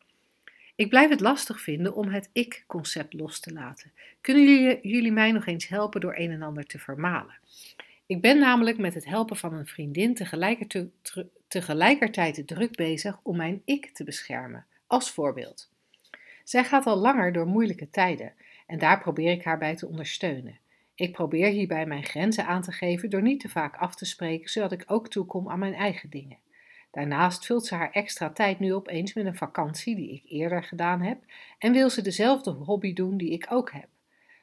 Ik 0.74 0.88
blijf 0.88 1.10
het 1.10 1.20
lastig 1.20 1.60
vinden 1.60 1.94
om 1.94 2.08
het 2.08 2.30
ik-concept 2.32 3.12
los 3.12 3.40
te 3.40 3.52
laten. 3.52 3.92
Kunnen 4.20 4.44
jullie, 4.44 4.78
jullie 4.82 5.12
mij 5.12 5.32
nog 5.32 5.46
eens 5.46 5.68
helpen 5.68 6.00
door 6.00 6.16
een 6.16 6.30
en 6.30 6.42
ander 6.42 6.66
te 6.66 6.78
vermalen? 6.78 7.38
Ik 8.06 8.20
ben 8.20 8.38
namelijk 8.38 8.78
met 8.78 8.94
het 8.94 9.04
helpen 9.04 9.36
van 9.36 9.54
een 9.54 9.66
vriendin 9.66 10.14
tegelijkertijd, 10.14 10.88
tegelijkertijd 11.48 12.46
druk 12.46 12.76
bezig 12.76 13.18
om 13.22 13.36
mijn 13.36 13.62
ik 13.64 13.88
te 13.88 14.04
beschermen. 14.04 14.66
Als 14.86 15.10
voorbeeld. 15.10 15.70
Zij 16.44 16.64
gaat 16.64 16.86
al 16.86 16.96
langer 16.96 17.32
door 17.32 17.46
moeilijke 17.46 17.90
tijden 17.90 18.32
en 18.66 18.78
daar 18.78 19.00
probeer 19.00 19.30
ik 19.30 19.44
haar 19.44 19.58
bij 19.58 19.76
te 19.76 19.86
ondersteunen. 19.86 20.58
Ik 20.94 21.12
probeer 21.12 21.48
hierbij 21.48 21.86
mijn 21.86 22.04
grenzen 22.04 22.46
aan 22.46 22.62
te 22.62 22.72
geven 22.72 23.10
door 23.10 23.22
niet 23.22 23.40
te 23.40 23.48
vaak 23.48 23.76
af 23.76 23.94
te 23.94 24.04
spreken, 24.04 24.50
zodat 24.50 24.72
ik 24.72 24.84
ook 24.86 25.08
toekom 25.08 25.48
aan 25.48 25.58
mijn 25.58 25.74
eigen 25.74 26.10
dingen. 26.10 26.38
Daarnaast 26.90 27.46
vult 27.46 27.66
ze 27.66 27.74
haar 27.74 27.90
extra 27.90 28.30
tijd 28.30 28.58
nu 28.58 28.74
opeens 28.74 29.14
met 29.14 29.26
een 29.26 29.36
vakantie 29.36 29.96
die 29.96 30.12
ik 30.12 30.22
eerder 30.30 30.62
gedaan 30.64 31.00
heb 31.00 31.18
en 31.58 31.72
wil 31.72 31.90
ze 31.90 32.02
dezelfde 32.02 32.50
hobby 32.50 32.92
doen 32.92 33.16
die 33.16 33.30
ik 33.30 33.46
ook 33.48 33.72
heb. 33.72 33.88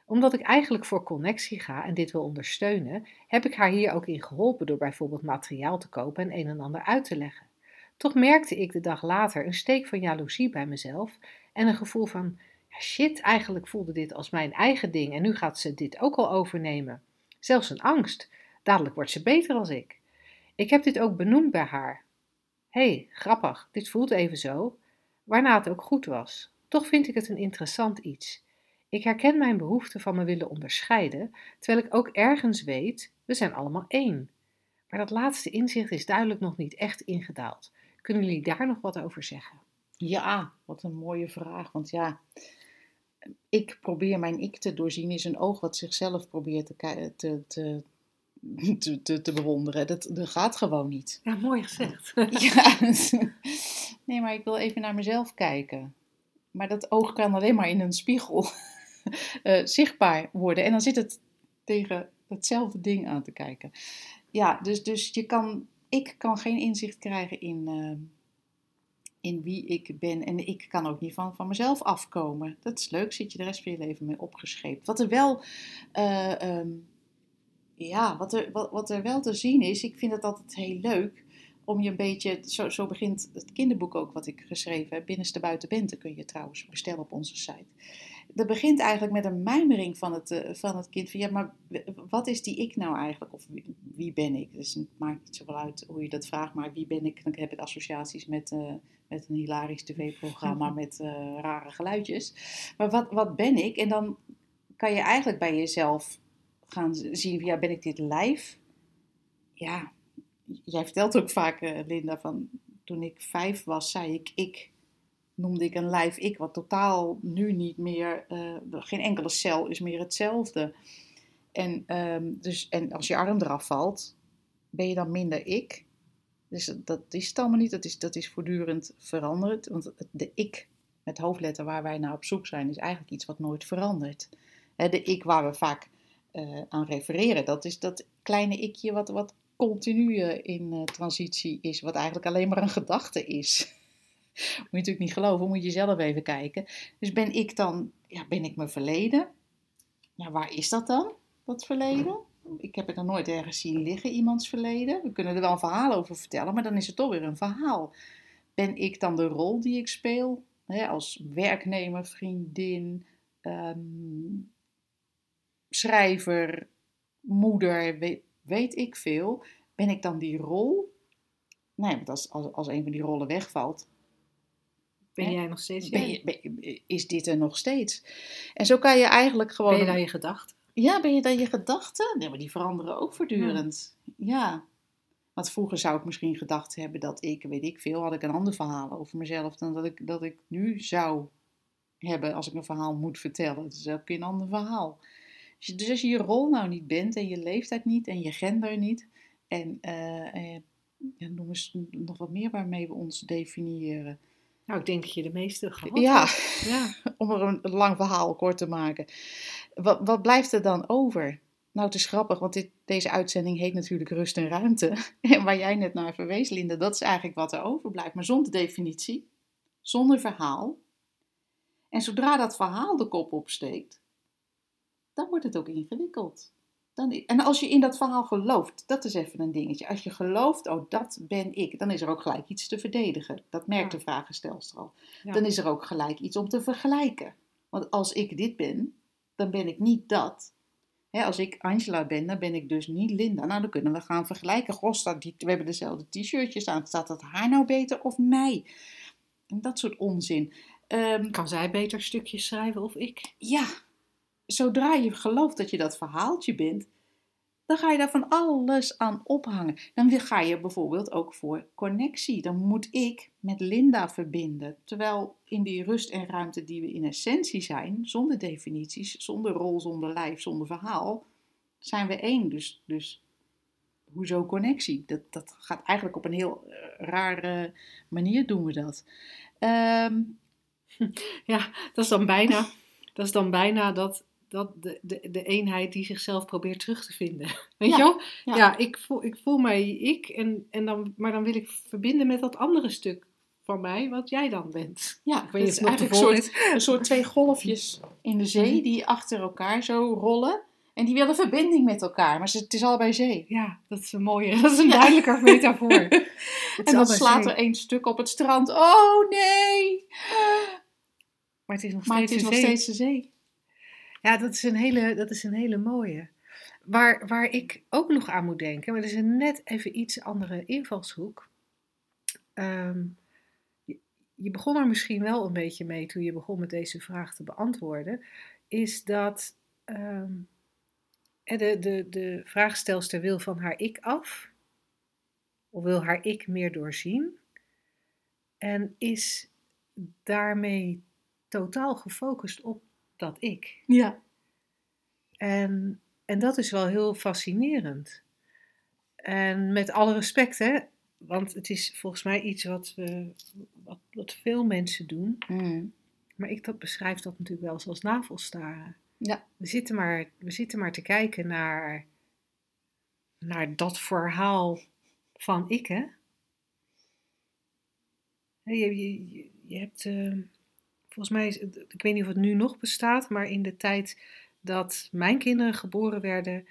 Omdat 0.06 0.32
ik 0.32 0.40
eigenlijk 0.40 0.84
voor 0.84 1.02
connectie 1.02 1.60
ga 1.60 1.84
en 1.84 1.94
dit 1.94 2.10
wil 2.10 2.22
ondersteunen, 2.22 3.06
heb 3.28 3.44
ik 3.44 3.54
haar 3.54 3.70
hier 3.70 3.92
ook 3.92 4.06
in 4.06 4.22
geholpen 4.22 4.66
door 4.66 4.76
bijvoorbeeld 4.76 5.22
materiaal 5.22 5.78
te 5.78 5.88
kopen 5.88 6.30
en 6.30 6.38
een 6.38 6.46
en 6.46 6.60
ander 6.60 6.82
uit 6.82 7.04
te 7.04 7.16
leggen. 7.16 7.46
Toch 7.96 8.14
merkte 8.14 8.56
ik 8.56 8.72
de 8.72 8.80
dag 8.80 9.02
later 9.02 9.46
een 9.46 9.54
steek 9.54 9.86
van 9.86 10.00
jaloezie 10.00 10.50
bij 10.50 10.66
mezelf 10.66 11.18
en 11.52 11.66
een 11.66 11.74
gevoel 11.74 12.06
van: 12.06 12.38
shit, 12.80 13.20
eigenlijk 13.20 13.68
voelde 13.68 13.92
dit 13.92 14.14
als 14.14 14.30
mijn 14.30 14.52
eigen 14.52 14.90
ding 14.90 15.14
en 15.14 15.22
nu 15.22 15.34
gaat 15.34 15.58
ze 15.58 15.74
dit 15.74 16.00
ook 16.00 16.16
al 16.16 16.30
overnemen. 16.30 17.02
Zelfs 17.38 17.70
een 17.70 17.80
angst. 17.80 18.30
Dadelijk 18.62 18.94
wordt 18.94 19.10
ze 19.10 19.22
beter 19.22 19.56
als 19.56 19.68
ik. 19.68 19.98
Ik 20.54 20.70
heb 20.70 20.82
dit 20.82 20.98
ook 20.98 21.16
benoemd 21.16 21.50
bij 21.50 21.64
haar. 21.64 22.04
Hé, 22.70 22.88
hey, 22.88 23.08
grappig, 23.10 23.68
dit 23.72 23.88
voelt 23.88 24.10
even 24.10 24.36
zo. 24.36 24.78
Waarna 25.24 25.58
het 25.58 25.68
ook 25.68 25.82
goed 25.82 26.04
was. 26.04 26.52
Toch 26.68 26.86
vind 26.86 27.08
ik 27.08 27.14
het 27.14 27.28
een 27.28 27.36
interessant 27.36 27.98
iets. 27.98 28.44
Ik 28.88 29.04
herken 29.04 29.38
mijn 29.38 29.56
behoefte 29.56 30.00
van 30.00 30.14
me 30.14 30.24
willen 30.24 30.50
onderscheiden, 30.50 31.32
terwijl 31.58 31.86
ik 31.86 31.94
ook 31.94 32.08
ergens 32.08 32.62
weet, 32.62 33.12
we 33.24 33.34
zijn 33.34 33.54
allemaal 33.54 33.84
één. 33.88 34.30
Maar 34.88 34.98
dat 34.98 35.10
laatste 35.10 35.50
inzicht 35.50 35.90
is 35.90 36.06
duidelijk 36.06 36.40
nog 36.40 36.56
niet 36.56 36.74
echt 36.74 37.00
ingedaald. 37.00 37.72
Kunnen 38.00 38.24
jullie 38.24 38.42
daar 38.42 38.66
nog 38.66 38.80
wat 38.80 38.98
over 38.98 39.22
zeggen? 39.22 39.58
Ja, 39.96 40.52
wat 40.64 40.82
een 40.82 40.94
mooie 40.94 41.28
vraag. 41.28 41.72
Want 41.72 41.90
ja, 41.90 42.20
ik 43.48 43.78
probeer 43.80 44.18
mijn 44.18 44.40
ik 44.40 44.58
te 44.58 44.74
doorzien 44.74 45.10
is 45.10 45.24
een 45.24 45.38
oog 45.38 45.60
wat 45.60 45.76
zichzelf 45.76 46.28
probeert 46.28 46.66
te, 46.66 47.12
te, 47.16 47.42
te, 47.46 47.82
te, 48.78 49.02
te, 49.02 49.22
te 49.22 49.32
bewonderen. 49.32 49.86
Dat, 49.86 50.08
dat 50.10 50.28
gaat 50.28 50.56
gewoon 50.56 50.88
niet. 50.88 51.20
Ja, 51.22 51.34
mooi 51.34 51.62
gezegd. 51.62 52.12
ja, 52.54 52.78
nee, 54.04 54.20
maar 54.20 54.34
ik 54.34 54.44
wil 54.44 54.56
even 54.56 54.80
naar 54.80 54.94
mezelf 54.94 55.34
kijken. 55.34 55.94
Maar 56.50 56.68
dat 56.68 56.90
oog 56.90 57.12
kan 57.12 57.34
alleen 57.34 57.54
maar 57.54 57.68
in 57.68 57.80
een 57.80 57.92
spiegel 57.92 58.46
uh, 59.42 59.64
zichtbaar 59.76 60.28
worden. 60.32 60.64
En 60.64 60.70
dan 60.70 60.80
zit 60.80 60.96
het 60.96 61.20
tegen 61.64 62.08
hetzelfde 62.28 62.80
ding 62.80 63.08
aan 63.08 63.22
te 63.22 63.32
kijken. 63.32 63.72
Ja, 64.30 64.58
dus, 64.62 64.82
dus 64.82 65.10
je 65.12 65.22
kan, 65.22 65.66
ik 65.88 66.14
kan 66.18 66.38
geen 66.38 66.58
inzicht 66.58 66.98
krijgen 66.98 67.40
in, 67.40 67.64
uh, 67.68 68.08
in 69.24 69.42
wie 69.42 69.66
ik 69.66 69.98
ben. 69.98 70.24
En 70.24 70.46
ik 70.46 70.66
kan 70.68 70.86
ook 70.86 71.00
niet 71.00 71.14
van, 71.14 71.34
van 71.34 71.48
mezelf 71.48 71.82
afkomen. 71.82 72.56
Dat 72.62 72.78
is 72.78 72.90
leuk, 72.90 73.12
zit 73.12 73.32
je 73.32 73.38
de 73.38 73.44
rest 73.44 73.62
van 73.62 73.72
je 73.72 73.78
leven 73.78 74.06
mee 74.06 74.20
opgescheept. 74.20 74.86
Wat 74.86 75.00
er 75.00 75.08
wel, 75.08 75.42
uh, 75.94 76.58
um, 76.58 76.86
ja, 77.76 78.16
wat 78.16 78.32
er, 78.32 78.50
wat, 78.52 78.70
wat 78.70 78.90
er 78.90 79.02
wel 79.02 79.20
te 79.20 79.34
zien 79.34 79.60
is, 79.60 79.82
ik 79.82 79.98
vind 79.98 80.12
het 80.12 80.24
altijd 80.24 80.54
heel 80.54 80.78
leuk 80.80 81.24
om 81.64 81.80
je 81.80 81.90
een 81.90 81.96
beetje, 81.96 82.40
zo, 82.46 82.68
zo 82.68 82.86
begint 82.86 83.30
het 83.32 83.52
kinderboek 83.52 83.94
ook 83.94 84.12
wat 84.12 84.26
ik 84.26 84.44
geschreven 84.46 84.96
heb, 84.96 85.06
Binnenste 85.06 85.40
Buiten 85.40 85.68
Bente 85.68 85.96
kun 85.96 86.16
je 86.16 86.24
trouwens 86.24 86.66
bestellen 86.66 87.00
op 87.00 87.12
onze 87.12 87.36
site. 87.36 87.66
Dat 88.34 88.46
begint 88.46 88.80
eigenlijk 88.80 89.12
met 89.12 89.24
een 89.24 89.42
mijmering 89.42 89.98
van 89.98 90.12
het, 90.12 90.30
uh, 90.30 90.54
van 90.54 90.76
het 90.76 90.88
kind. 90.88 91.10
Van 91.10 91.20
ja, 91.20 91.30
maar 91.30 91.54
wat 92.08 92.26
is 92.26 92.42
die 92.42 92.56
ik 92.56 92.76
nou 92.76 92.96
eigenlijk? 92.96 93.32
Of 93.32 93.46
wie, 93.48 93.74
wie, 93.94 94.12
ben 94.12 94.34
ik? 94.34 94.52
Dus 94.52 94.74
het 94.74 94.88
maakt 94.96 95.24
niet 95.24 95.36
zoveel 95.36 95.58
uit 95.58 95.84
hoe 95.88 96.02
je 96.02 96.08
dat 96.08 96.26
vraagt, 96.26 96.54
maar 96.54 96.72
wie 96.72 96.86
ben 96.86 97.04
ik? 97.04 97.24
Dan 97.24 97.34
heb 97.36 97.52
ik 97.52 97.58
associaties 97.58 98.26
met, 98.26 98.50
uh, 98.50 98.72
met 99.08 99.26
een 99.28 99.34
hilarisch 99.34 99.82
tv-programma 99.82 100.70
met 100.80 100.98
uh, 101.00 101.38
rare 101.40 101.70
geluidjes. 101.70 102.34
Maar 102.76 102.90
wat, 102.90 103.12
wat 103.12 103.36
ben 103.36 103.56
ik? 103.56 103.76
En 103.76 103.88
dan 103.88 104.16
kan 104.76 104.92
je 104.92 105.00
eigenlijk 105.00 105.38
bij 105.38 105.56
jezelf 105.56 106.18
gaan 106.66 106.94
zien, 106.94 107.44
ja, 107.44 107.58
ben 107.58 107.70
ik 107.70 107.82
dit 107.82 107.98
lijf? 107.98 108.58
Ja, 109.52 109.92
jij 110.64 110.84
vertelt 110.84 111.16
ook 111.16 111.30
vaak, 111.30 111.60
Linda, 111.86 112.18
van 112.18 112.48
toen 112.84 113.02
ik 113.02 113.22
vijf 113.22 113.64
was, 113.64 113.90
zei 113.90 114.14
ik 114.14 114.32
ik 114.34 114.70
noemde 115.34 115.64
ik 115.64 115.74
een 115.74 115.90
lijf 115.90 116.16
ik, 116.16 116.36
wat 116.38 116.54
totaal 116.54 117.18
nu 117.20 117.52
niet 117.52 117.76
meer, 117.76 118.24
uh, 118.28 118.56
geen 118.70 119.00
enkele 119.00 119.28
cel 119.28 119.66
is 119.66 119.80
meer 119.80 119.98
hetzelfde. 119.98 120.74
En, 121.52 121.96
um, 121.96 122.38
dus, 122.40 122.68
en 122.68 122.92
als 122.92 123.06
je 123.06 123.16
arm 123.16 123.40
eraf 123.40 123.66
valt, 123.66 124.16
ben 124.70 124.88
je 124.88 124.94
dan 124.94 125.10
minder 125.10 125.46
ik. 125.46 125.84
Dus 126.48 126.74
dat 126.84 127.00
is 127.10 127.28
het 127.28 127.38
allemaal 127.38 127.58
niet, 127.58 127.70
dat 127.70 127.84
is, 127.84 127.98
dat 127.98 128.16
is 128.16 128.30
voortdurend 128.30 128.94
veranderd. 128.98 129.68
Want 129.68 129.92
de 130.10 130.30
ik 130.34 130.68
met 131.02 131.18
hoofdletter 131.18 131.64
waar 131.64 131.82
wij 131.82 131.98
naar 131.98 132.12
op 132.12 132.24
zoek 132.24 132.46
zijn, 132.46 132.68
is 132.68 132.76
eigenlijk 132.76 133.12
iets 133.12 133.24
wat 133.24 133.38
nooit 133.38 133.64
verandert. 133.64 134.28
De 134.76 135.02
ik 135.02 135.24
waar 135.24 135.46
we 135.50 135.54
vaak 135.54 135.88
uh, 136.32 136.62
aan 136.68 136.86
refereren, 136.86 137.44
dat 137.44 137.64
is 137.64 137.78
dat 137.78 138.04
kleine 138.22 138.56
ikje 138.56 138.92
wat, 138.92 139.08
wat 139.08 139.34
continu 139.56 140.22
in 140.22 140.72
uh, 140.72 140.82
transitie 140.82 141.58
is, 141.60 141.80
wat 141.80 141.94
eigenlijk 141.94 142.26
alleen 142.26 142.48
maar 142.48 142.62
een 142.62 142.68
gedachte 142.68 143.24
is. 143.24 143.74
Moet 144.34 144.56
je 144.56 144.68
natuurlijk 144.70 144.98
niet 144.98 145.12
geloven, 145.12 145.48
moet 145.48 145.64
je 145.64 145.70
zelf 145.70 145.98
even 145.98 146.22
kijken. 146.22 146.64
Dus 146.98 147.12
ben 147.12 147.32
ik 147.32 147.56
dan, 147.56 147.92
ja, 148.06 148.26
ben 148.28 148.44
ik 148.44 148.56
mijn 148.56 148.68
verleden? 148.68 149.28
Ja, 150.14 150.30
waar 150.30 150.52
is 150.52 150.68
dat 150.68 150.86
dan, 150.86 151.12
dat 151.44 151.66
verleden? 151.66 152.16
Ik 152.58 152.74
heb 152.74 152.86
het 152.86 152.96
nog 152.96 153.04
nooit 153.04 153.28
ergens 153.28 153.60
zien 153.60 153.82
liggen, 153.82 154.10
iemands 154.10 154.48
verleden. 154.48 155.02
We 155.02 155.12
kunnen 155.12 155.34
er 155.34 155.40
wel 155.40 155.52
een 155.52 155.58
verhaal 155.58 155.92
over 155.92 156.16
vertellen, 156.16 156.54
maar 156.54 156.62
dan 156.62 156.76
is 156.76 156.86
het 156.86 156.96
toch 156.96 157.10
weer 157.10 157.22
een 157.22 157.36
verhaal. 157.36 157.92
Ben 158.54 158.76
ik 158.76 159.00
dan 159.00 159.16
de 159.16 159.26
rol 159.26 159.60
die 159.60 159.78
ik 159.78 159.88
speel? 159.88 160.44
Hè, 160.66 160.88
als 160.88 161.22
werknemer, 161.32 162.06
vriendin, 162.06 163.06
um, 163.42 164.52
schrijver, 165.70 166.66
moeder, 167.20 167.98
weet, 167.98 168.22
weet, 168.42 168.76
ik 168.76 168.96
veel. 168.96 169.44
Ben 169.74 169.88
ik 169.88 170.02
dan 170.02 170.18
die 170.18 170.36
rol? 170.36 170.96
Nee, 171.74 171.94
want 171.94 172.08
als, 172.08 172.30
als, 172.30 172.52
als 172.52 172.68
een 172.68 172.82
van 172.82 172.92
die 172.92 173.02
rollen 173.02 173.26
wegvalt, 173.26 173.88
ben 175.14 175.32
jij 175.32 175.46
nog 175.46 175.58
steeds 175.58 175.88
ben 175.88 176.08
je, 176.08 176.22
ben, 176.24 176.82
is 176.86 177.06
dit 177.06 177.26
er 177.26 177.36
nog 177.36 177.58
steeds? 177.58 178.04
En 178.54 178.66
zo 178.66 178.78
kan 178.78 178.98
je 178.98 179.04
eigenlijk 179.04 179.54
gewoon... 179.54 179.70
Ben 179.70 179.80
je 179.80 179.86
dan 179.86 180.00
je 180.00 180.08
gedachten? 180.08 180.56
Ja, 180.72 181.00
ben 181.00 181.14
je 181.14 181.22
dan 181.22 181.38
je 181.38 181.46
gedachten? 181.46 182.18
Nee, 182.18 182.28
maar 182.28 182.38
die 182.38 182.50
veranderen 182.50 183.00
ook 183.00 183.14
voortdurend. 183.14 183.96
Ja. 184.16 184.26
ja. 184.26 184.64
Want 185.32 185.50
vroeger 185.50 185.78
zou 185.78 185.98
ik 185.98 186.04
misschien 186.04 186.36
gedacht 186.36 186.74
hebben 186.74 187.00
dat 187.00 187.24
ik, 187.24 187.42
weet 187.42 187.64
ik 187.64 187.80
veel, 187.80 188.02
had 188.02 188.12
ik 188.12 188.22
een 188.22 188.30
ander 188.30 188.54
verhaal 188.54 188.90
over 188.92 189.18
mezelf 189.18 189.56
dan 189.56 189.74
dat 189.74 189.84
ik, 189.84 190.06
dat 190.06 190.22
ik 190.22 190.36
nu 190.46 190.80
zou 190.80 191.26
hebben 191.98 192.34
als 192.34 192.48
ik 192.48 192.54
een 192.54 192.64
verhaal 192.64 192.94
moet 192.94 193.18
vertellen. 193.18 193.62
Dat 193.62 193.72
is 193.72 193.88
ook 193.88 194.08
een 194.08 194.22
ander 194.22 194.48
verhaal. 194.48 194.98
Dus, 195.58 195.76
dus 195.76 195.90
als 195.90 196.00
je 196.00 196.08
je 196.08 196.16
rol 196.16 196.48
nou 196.48 196.68
niet 196.68 196.86
bent 196.86 197.16
en 197.16 197.28
je 197.28 197.36
leeftijd 197.36 197.84
niet 197.84 198.06
en 198.06 198.20
je 198.20 198.32
gender 198.32 198.78
niet 198.78 199.08
en 199.48 199.78
uh, 199.82 200.34
uh, 200.34 200.60
ja, 201.16 201.28
noem 201.28 201.48
eens 201.48 201.76
nog 201.90 202.18
wat 202.18 202.30
meer 202.30 202.50
waarmee 202.50 202.86
we 202.86 202.94
ons 202.94 203.20
definiëren. 203.20 204.18
Nou, 204.66 204.80
ik 204.80 204.86
denk 204.86 205.02
dat 205.02 205.14
je 205.14 205.22
de 205.22 205.32
meeste 205.32 205.72
gehad 205.72 205.98
ja. 205.98 206.26
ja, 206.60 206.94
om 207.18 207.30
er 207.30 207.40
een 207.40 207.60
lang 207.62 207.96
verhaal 207.96 208.34
kort 208.34 208.58
te 208.58 208.68
maken. 208.68 209.06
Wat, 209.74 210.00
wat 210.04 210.22
blijft 210.22 210.52
er 210.52 210.62
dan 210.62 210.88
over? 210.88 211.40
Nou, 211.72 211.86
het 211.86 211.96
is 211.96 212.06
grappig, 212.06 212.38
want 212.38 212.52
dit, 212.52 212.70
deze 212.84 213.10
uitzending 213.10 213.58
heet 213.58 213.74
natuurlijk 213.74 214.10
Rust 214.10 214.36
en 214.36 214.48
Ruimte. 214.48 214.96
En 215.20 215.44
waar 215.44 215.56
jij 215.56 215.74
net 215.74 215.94
naar 215.94 216.14
verwees, 216.14 216.50
Linda, 216.50 216.76
dat 216.76 216.94
is 216.94 217.00
eigenlijk 217.00 217.34
wat 217.34 217.52
er 217.52 217.62
overblijft. 217.62 218.14
Maar 218.14 218.24
zonder 218.24 218.52
definitie, 218.52 219.28
zonder 219.80 220.20
verhaal. 220.20 220.78
En 221.88 222.00
zodra 222.00 222.36
dat 222.36 222.56
verhaal 222.56 222.96
de 222.96 223.08
kop 223.08 223.32
opsteekt, 223.32 224.00
dan 225.12 225.28
wordt 225.28 225.44
het 225.44 225.56
ook 225.56 225.68
ingewikkeld. 225.68 226.52
Dan, 226.94 227.10
en 227.26 227.40
als 227.40 227.60
je 227.60 227.68
in 227.70 227.80
dat 227.80 227.96
verhaal 227.96 228.24
gelooft, 228.24 228.84
dat 228.86 229.04
is 229.04 229.14
even 229.14 229.40
een 229.40 229.52
dingetje. 229.52 229.88
Als 229.88 230.02
je 230.02 230.10
gelooft, 230.10 230.68
oh 230.68 230.90
dat 230.90 231.18
ben 231.22 231.54
ik, 231.54 231.78
dan 231.78 231.90
is 231.90 232.00
er 232.02 232.08
ook 232.08 232.22
gelijk 232.22 232.48
iets 232.48 232.68
te 232.68 232.78
verdedigen. 232.78 233.42
Dat 233.50 233.66
merkt 233.66 233.92
Ja. 233.92 233.98
de 233.98 234.04
vragenstelster 234.04 234.78
al. 234.78 234.92
Ja. 235.22 235.32
Dan 235.32 235.44
is 235.44 235.58
er 235.58 235.66
ook 235.66 235.84
gelijk 235.84 236.18
iets 236.20 236.36
om 236.36 236.48
te 236.48 236.62
vergelijken. 236.62 237.34
Want 237.68 237.90
als 237.90 238.12
ik 238.12 238.36
dit 238.36 238.56
ben, 238.56 238.94
dan 239.36 239.50
ben 239.50 239.68
ik 239.68 239.78
niet 239.78 240.08
dat. 240.08 240.52
Als 241.10 241.38
ik 241.38 241.56
Angela 241.58 242.04
ben, 242.04 242.26
dan 242.26 242.38
ben 242.38 242.54
ik 242.54 242.68
dus 242.68 242.86
niet 242.86 243.10
Linda. 243.10 243.44
Nou, 243.44 243.60
dan 243.60 243.70
kunnen 243.70 243.92
we 243.92 244.00
gaan 244.00 244.26
vergelijken. 244.26 244.74
Goh, 244.74 244.92
staat 244.92 245.22
die, 245.22 245.34
we 245.38 245.48
hebben 245.48 245.66
dezelfde 245.66 246.06
t-shirtjes 246.08 246.66
aan. 246.66 246.86
Staat 246.86 247.06
dat 247.06 247.22
haar 247.22 247.48
nou 247.48 247.64
beter 247.66 248.00
of 248.02 248.18
mij? 248.18 248.64
En 249.46 249.60
dat 249.60 249.78
soort 249.78 249.96
onzin. 249.96 250.52
Ehm, 250.86 251.30
Kan 251.30 251.48
zij 251.48 251.70
beter 251.70 252.02
stukjes 252.02 252.46
schrijven 252.46 252.82
of 252.82 252.94
ik? 252.94 253.34
ja, 253.38 253.66
zodra 254.46 254.94
je 254.94 255.10
gelooft 255.10 255.56
dat 255.56 255.70
je 255.70 255.76
dat 255.76 255.96
verhaaltje 255.96 256.54
bent, 256.54 256.88
dan 257.66 257.76
ga 257.76 257.90
je 257.90 257.98
daar 257.98 258.10
van 258.10 258.28
alles 258.28 258.98
aan 258.98 259.20
ophangen. 259.24 259.74
Dan 259.94 260.10
ga 260.10 260.40
je 260.40 260.60
bijvoorbeeld 260.60 261.12
ook 261.12 261.34
voor 261.34 261.66
connectie. 261.74 262.42
Dan 262.42 262.56
moet 262.56 262.88
ik 262.90 263.30
met 263.40 263.60
Linda 263.60 264.08
verbinden. 264.08 264.76
Terwijl 264.84 265.36
in 265.44 265.62
die 265.62 265.84
rust 265.84 266.10
en 266.10 266.26
ruimte 266.26 266.64
die 266.64 266.80
we 266.80 266.92
in 266.92 267.04
essentie 267.04 267.60
zijn, 267.60 267.98
zonder 268.02 268.38
definities, 268.38 269.16
zonder 269.16 269.52
rol, 269.52 269.80
zonder 269.80 270.12
lijf, 270.12 270.40
zonder 270.40 270.66
verhaal, 270.66 271.26
zijn 271.78 272.06
we 272.06 272.16
één. 272.16 272.48
Dus, 272.48 272.82
dus 272.84 273.22
hoezo 274.12 274.46
connectie? 274.46 275.02
Dat, 275.06 275.32
dat 275.32 275.56
gaat 275.58 275.82
eigenlijk 275.84 276.16
op 276.16 276.24
een 276.24 276.32
heel 276.32 276.64
eh, 276.68 277.06
rare 277.08 277.72
manier 278.08 278.46
doen 278.46 278.64
we 278.64 278.72
dat. 278.72 279.04
Ehm, 279.58 280.20
Ja, 281.44 281.68
dat 281.94 282.04
is 282.04 282.10
dan 282.10 282.26
bijna, 282.26 282.66
dat, 283.12 283.26
is 283.26 283.32
dan 283.32 283.50
bijna 283.50 283.92
dat, 283.92 284.24
dat 284.48 284.70
de, 284.82 284.98
de, 285.02 285.28
de 285.30 285.42
eenheid 285.42 285.92
die 285.92 286.04
zichzelf 286.04 286.44
probeert 286.44 286.78
terug 286.80 287.06
te 287.06 287.12
vinden. 287.12 287.46
Weet 287.78 287.90
Ja, 287.90 287.96
je 287.96 288.02
wel? 288.02 288.20
ja. 288.44 288.56
Ja, 288.56 288.76
ik, 288.76 288.98
voel, 288.98 289.24
ik 289.24 289.36
voel 289.42 289.58
mij 289.58 289.88
ik, 289.88 290.28
en, 290.28 290.66
en 290.70 290.84
dan, 290.84 291.14
maar 291.16 291.32
dan 291.32 291.44
wil 291.44 291.54
ik 291.54 291.70
verbinden 291.88 292.26
met 292.26 292.40
dat 292.40 292.56
andere 292.56 292.90
stuk 292.90 293.26
van 293.64 293.80
mij, 293.80 294.08
wat 294.08 294.28
jij 294.30 294.48
dan 294.48 294.70
bent. 294.70 295.20
ja, 295.24 295.44
Ik 295.44 295.50
weet 295.50 295.68
het 295.68 295.84
eigenlijk 295.86 296.14
een 296.14 296.20
soort, 296.20 296.52
een 296.72 296.80
soort 296.80 297.04
twee 297.04 297.24
golfjes 297.24 298.00
in 298.22 298.38
de 298.38 298.46
zee 298.46 298.82
die 298.82 299.06
achter 299.06 299.40
elkaar 299.40 299.82
zo 299.82 300.14
rollen. 300.20 300.60
En 300.94 301.04
die 301.04 301.14
willen 301.14 301.34
verbinding 301.34 301.84
met 301.84 302.02
elkaar, 302.02 302.38
maar 302.38 302.48
het 302.52 302.74
is 302.74 302.82
allebei 302.82 303.12
zee. 303.12 303.44
Ja, 303.48 303.78
dat 303.88 303.98
is 303.98 304.12
een 304.12 304.22
mooie, 304.22 304.56
dat 304.62 304.72
is 304.72 304.78
een 304.78 304.90
duidelijker 304.90 305.42
metafoor. 305.42 305.90
En 306.84 306.94
dan 306.94 307.06
slaat 307.06 307.46
er 307.46 307.54
één 307.56 307.74
stuk 307.74 308.06
op 308.06 308.18
het 308.18 308.28
strand. 308.28 308.68
Oh 308.70 309.28
nee! 309.30 310.04
Maar 311.64 311.76
het 311.76 311.84
is 311.84 311.92
nog 311.92 312.06
Maar 312.06 312.16
steeds 312.16 312.32
het 312.32 312.40
is 312.40 312.46
nog 312.46 312.54
zee. 312.54 312.62
steeds 312.64 312.84
de 312.86 312.92
zee. 312.94 313.32
Ja, 314.24 314.36
dat 314.36 314.54
is 314.54 314.62
een 314.62 314.76
hele, 314.76 315.14
dat 315.14 315.30
is 315.30 315.42
een 315.42 315.54
hele 315.54 315.76
mooie. 315.76 316.28
Waar, 316.84 317.26
waar 317.26 317.44
ik 317.44 317.82
ook 317.88 318.08
nog 318.12 318.28
aan 318.28 318.44
moet 318.44 318.58
denken, 318.58 318.92
maar 318.92 319.02
dat 319.02 319.10
is 319.10 319.16
een 319.16 319.36
net 319.36 319.60
even 319.64 319.98
iets 319.98 320.20
andere 320.20 320.64
invalshoek. 320.64 321.48
Ehm, 322.52 323.06
je, 324.34 324.50
begon 324.50 324.76
er 324.76 324.86
misschien 324.86 325.22
wel 325.22 325.46
een 325.46 325.52
beetje 325.52 325.84
mee 325.84 326.06
toen 326.06 326.22
je 326.22 326.32
begon 326.32 326.58
met 326.58 326.70
deze 326.70 327.00
vraag 327.00 327.34
te 327.34 327.42
beantwoorden. 327.42 328.24
Is 328.68 329.04
dat 329.04 329.56
ehm, 329.84 330.32
eh, 331.42 331.58
de, 331.58 331.78
de, 331.78 332.06
de 332.08 332.40
vraagstelster 332.44 333.20
wil 333.20 333.38
van 333.38 333.58
haar 333.58 333.78
ik 333.78 333.98
af, 333.98 334.50
of 335.70 335.82
wil 335.82 336.04
haar 336.04 336.24
ik 336.24 336.46
meer 336.46 336.72
doorzien, 336.72 337.38
en 338.58 338.94
is 338.98 339.50
daarmee 340.22 341.02
totaal 341.48 341.96
gefocust 341.96 342.60
op 342.60 342.82
dat 343.16 343.36
ik. 343.38 343.82
Ja. 343.86 344.22
En, 345.36 346.00
en 346.24 346.38
dat 346.38 346.58
is 346.58 346.70
wel 346.70 346.86
heel 346.86 347.14
fascinerend. 347.14 348.22
En 349.16 349.72
met 349.72 349.90
alle 349.90 350.12
respect, 350.12 350.58
hè, 350.58 350.78
want 351.16 351.54
het 351.54 351.70
is 351.70 351.98
volgens 351.98 352.22
mij 352.22 352.40
iets 352.40 352.64
wat, 352.64 352.92
we, 352.96 353.32
wat, 353.84 353.98
wat 354.10 354.34
veel 354.34 354.64
mensen 354.64 355.06
doen. 355.06 355.38
Mm. 355.48 355.92
Maar 356.36 356.48
ik 356.50 356.64
dat 356.64 356.78
beschrijf 356.78 357.20
dat 357.20 357.38
natuurlijk 357.38 357.66
wel 357.66 357.72
eens 357.72 357.88
als 357.88 358.00
navelstaren. 358.00 358.96
Ja. 359.16 359.46
We 359.56 359.66
zitten 359.66 359.94
maar, 359.94 360.30
we 360.38 360.50
zitten 360.50 360.78
maar 360.78 360.92
te 360.92 361.02
kijken 361.02 361.46
naar, 361.46 362.04
naar 363.38 363.76
dat 363.76 364.00
verhaal 364.00 364.78
van 365.34 365.68
ik, 365.70 365.86
hè. 365.86 366.04
Je, 368.62 368.76
je, 368.76 369.28
je- 369.30 369.50
je 369.66 369.78
hebt, 369.78 370.04
eh, 370.04 370.36
volgens 371.14 371.36
mij, 371.36 371.46
is 371.46 371.58
ik 371.88 372.02
weet 372.02 372.14
niet 372.14 372.22
of 372.22 372.28
het 372.28 372.36
nu 372.36 372.54
nog 372.54 372.78
bestaat, 372.78 373.30
maar 373.30 373.44
in 373.44 373.62
de 373.62 373.76
tijd 373.76 374.20
dat 374.60 375.08
mijn 375.12 375.38
kinderen 375.38 375.74
geboren 375.74 376.20
werden, 376.20 376.66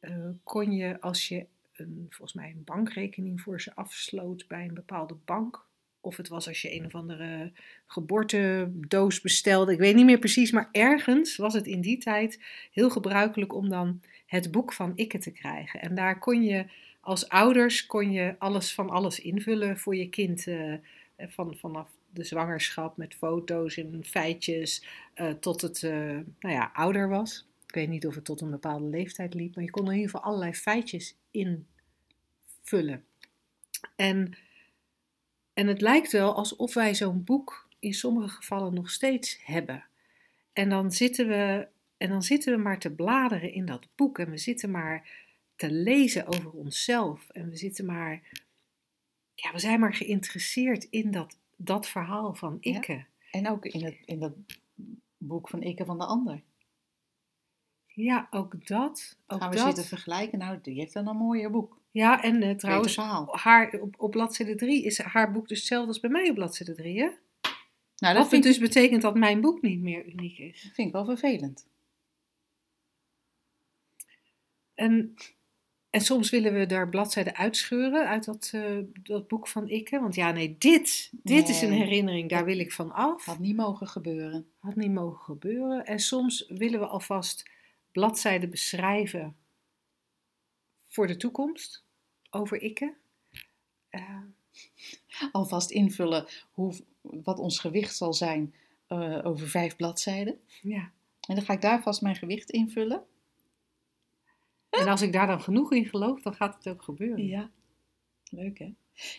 eh, 0.00 0.28
kon 0.42 0.72
je 0.72 1.00
als 1.00 1.28
je 1.28 1.46
een, 1.72 2.06
volgens 2.08 2.32
mij 2.32 2.50
een 2.50 2.64
bankrekening 2.64 3.40
voor 3.40 3.60
ze 3.60 3.74
afsloot 3.74 4.44
bij 4.48 4.64
een 4.64 4.74
bepaalde 4.74 5.16
bank, 5.24 5.64
of 6.00 6.16
het 6.16 6.28
was 6.28 6.48
als 6.48 6.62
je 6.62 6.74
een 6.74 6.84
of 6.84 6.94
andere 6.94 7.52
geboortedoos 7.86 9.20
bestelde, 9.20 9.72
ik 9.72 9.78
weet 9.78 9.94
niet 9.94 10.04
meer 10.04 10.18
precies, 10.18 10.50
maar 10.50 10.68
ergens 10.72 11.36
was 11.36 11.54
het 11.54 11.66
in 11.66 11.80
die 11.80 11.98
tijd 11.98 12.40
heel 12.72 12.90
gebruikelijk 12.90 13.54
om 13.54 13.68
dan 13.68 14.00
het 14.26 14.50
boek 14.50 14.72
van 14.72 14.92
Ikke 14.94 15.18
te 15.18 15.30
krijgen. 15.30 15.80
En 15.80 15.94
daar 15.94 16.18
kon 16.18 16.42
je 16.42 16.66
als 17.00 17.28
ouders 17.28 17.86
kon 17.86 18.12
je 18.12 18.34
alles 18.38 18.74
van 18.74 18.90
alles 18.90 19.20
invullen 19.20 19.78
voor 19.78 19.96
je 19.96 20.08
kind, 20.08 20.46
eh, 20.46 20.74
van, 21.16 21.56
vanaf 21.56 21.90
de 22.12 22.24
zwangerschap 22.24 22.96
met 22.96 23.14
foto's 23.14 23.76
en 23.76 24.04
feitjes 24.04 24.84
eh, 25.14 25.30
tot 25.30 25.60
het 25.60 25.82
eh, 25.82 26.18
nou 26.38 26.54
ja, 26.54 26.70
ouder 26.74 27.08
was. 27.08 27.46
Ik 27.66 27.74
weet 27.74 27.88
niet 27.88 28.06
of 28.06 28.14
het 28.14 28.24
tot 28.24 28.40
een 28.40 28.50
bepaalde 28.50 28.86
leeftijd 28.86 29.34
liep, 29.34 29.54
maar 29.54 29.64
je 29.64 29.70
kon 29.70 29.86
in 29.86 29.92
ieder 29.92 30.10
geval 30.10 30.24
allerlei 30.26 30.52
feitjes 30.52 31.16
invullen. 31.30 33.04
En, 33.96 34.32
en 35.54 35.66
het 35.66 35.80
lijkt 35.80 36.12
wel 36.12 36.34
alsof 36.34 36.74
wij 36.74 36.94
zo'n 36.94 37.24
boek 37.24 37.68
in 37.78 37.94
sommige 37.94 38.28
gevallen 38.28 38.74
nog 38.74 38.90
steeds 38.90 39.38
hebben. 39.44 39.84
En 40.52 40.68
dan 40.68 40.92
zitten 40.92 41.28
we, 41.28 41.68
en 41.96 42.08
dan 42.08 42.22
zitten 42.22 42.56
we 42.56 42.62
maar 42.62 42.78
te 42.78 42.90
bladeren 42.90 43.52
in 43.52 43.64
dat 43.64 43.88
boek 43.94 44.18
en 44.18 44.30
we 44.30 44.38
zitten 44.38 44.70
maar 44.70 45.08
te 45.56 45.70
lezen 45.70 46.26
over 46.26 46.50
onszelf 46.50 47.28
en 47.28 47.50
we 47.50 47.56
zitten 47.56 47.84
maar, 47.84 48.22
ja, 49.34 49.52
we 49.52 49.58
zijn 49.58 49.80
maar 49.80 49.94
geïnteresseerd 49.94 50.84
in 50.84 51.10
dat, 51.10 51.38
dat 51.64 51.88
verhaal 51.88 52.34
van 52.34 52.56
Ja. 52.60 52.74
ikke. 52.74 53.04
En 53.30 53.48
ook 53.48 53.64
in, 53.64 53.84
het, 53.84 53.96
in 54.04 54.20
dat 54.20 54.32
boek 55.16 55.48
van 55.48 55.62
Ikke 55.62 55.84
van 55.84 55.98
de 55.98 56.04
Ander. 56.04 56.42
Ja, 57.86 58.26
ook 58.30 58.66
dat. 58.66 59.18
Ook 59.26 59.40
Gaan 59.40 59.50
we 59.50 59.56
dat. 59.56 59.64
zitten 59.66 59.84
vergelijken. 59.84 60.38
Nou, 60.38 60.58
die 60.62 60.74
heeft 60.74 60.92
dan 60.92 61.08
een 61.08 61.16
mooier 61.16 61.50
boek. 61.50 61.80
Ja, 61.90 62.22
en 62.22 62.42
eh, 62.42 62.56
trouwens, 62.56 62.96
haar, 63.30 63.80
op, 63.80 63.94
op 63.98 64.10
bladzijde 64.10 64.54
3 64.54 64.84
is 64.84 64.98
haar 64.98 65.32
boek 65.32 65.48
dus 65.48 65.58
hetzelfde 65.58 65.88
als 65.88 66.00
bij 66.00 66.10
mij 66.10 66.28
op 66.28 66.34
bladzijde 66.34 66.74
3, 66.74 67.00
hè? 67.00 67.10
Nou, 67.96 68.14
dat 68.14 68.28
vind, 68.28 68.42
dus 68.42 68.58
betekent 68.58 69.02
dat 69.02 69.14
mijn 69.14 69.40
boek 69.40 69.62
niet 69.62 69.80
meer 69.80 70.06
uniek 70.06 70.38
is. 70.38 70.60
vind 70.60 70.86
ik 70.86 70.92
wel 70.92 71.04
vervelend. 71.04 71.66
En, 74.74 75.14
en 75.92 76.00
soms 76.00 76.30
willen 76.30 76.54
we 76.54 76.66
daar 76.66 76.88
bladzijden 76.88 77.36
uitscheuren 77.36 78.08
uit 78.08 78.24
dat, 78.24 78.50
eh, 78.54 78.78
dat 79.02 79.28
boek 79.28 79.48
van 79.48 79.68
Ikke. 79.68 80.00
Want 80.00 80.14
ja, 80.14 80.30
nee, 80.30 80.56
dit, 80.58 81.10
dit 81.22 81.48
is 81.48 81.62
een 81.62 81.72
herinnering, 81.72 82.30
daar 82.30 82.44
wil 82.44 82.58
ik 82.58 82.72
van 82.72 82.92
af. 82.92 83.24
Had 83.24 83.38
niet 83.38 83.56
mogen 83.56 83.88
gebeuren. 83.88 84.50
Had 84.58 84.76
niet 84.76 84.92
mogen 84.92 85.24
gebeuren. 85.24 85.86
En 85.86 85.98
soms 85.98 86.46
willen 86.48 86.80
we 86.80 86.86
alvast 86.86 87.50
bladzijden 87.90 88.50
beschrijven 88.50 89.36
voor 90.88 91.06
de 91.06 91.16
toekomst 91.16 91.84
over 92.30 92.60
Ikke. 92.62 92.94
Eh, 93.88 94.20
Alvast 95.32 95.70
invullen 95.70 96.26
hoe, 96.50 96.74
wat 97.00 97.38
ons 97.38 97.58
gewicht 97.58 97.96
zal 97.96 98.14
zijn 98.14 98.54
eh, 98.86 99.26
over 99.26 99.48
vijf 99.48 99.76
bladzijden. 99.76 100.40
ja. 100.62 100.92
En 101.28 101.34
dan 101.34 101.44
ga 101.44 101.52
ik 101.52 101.60
daar 101.60 101.82
vast 101.82 102.02
mijn 102.02 102.16
gewicht 102.16 102.50
invullen. 102.50 103.04
En 104.80 104.88
als 104.88 105.02
ik 105.02 105.12
daar 105.12 105.26
dan 105.26 105.40
genoeg 105.40 105.72
in 105.72 105.86
geloof, 105.86 106.22
dan 106.22 106.34
gaat 106.34 106.54
het 106.54 106.68
ook 106.68 106.82
gebeuren. 106.82 107.26
Ja, 107.26 107.50
leuk 108.30 108.58
hè? 108.58 108.74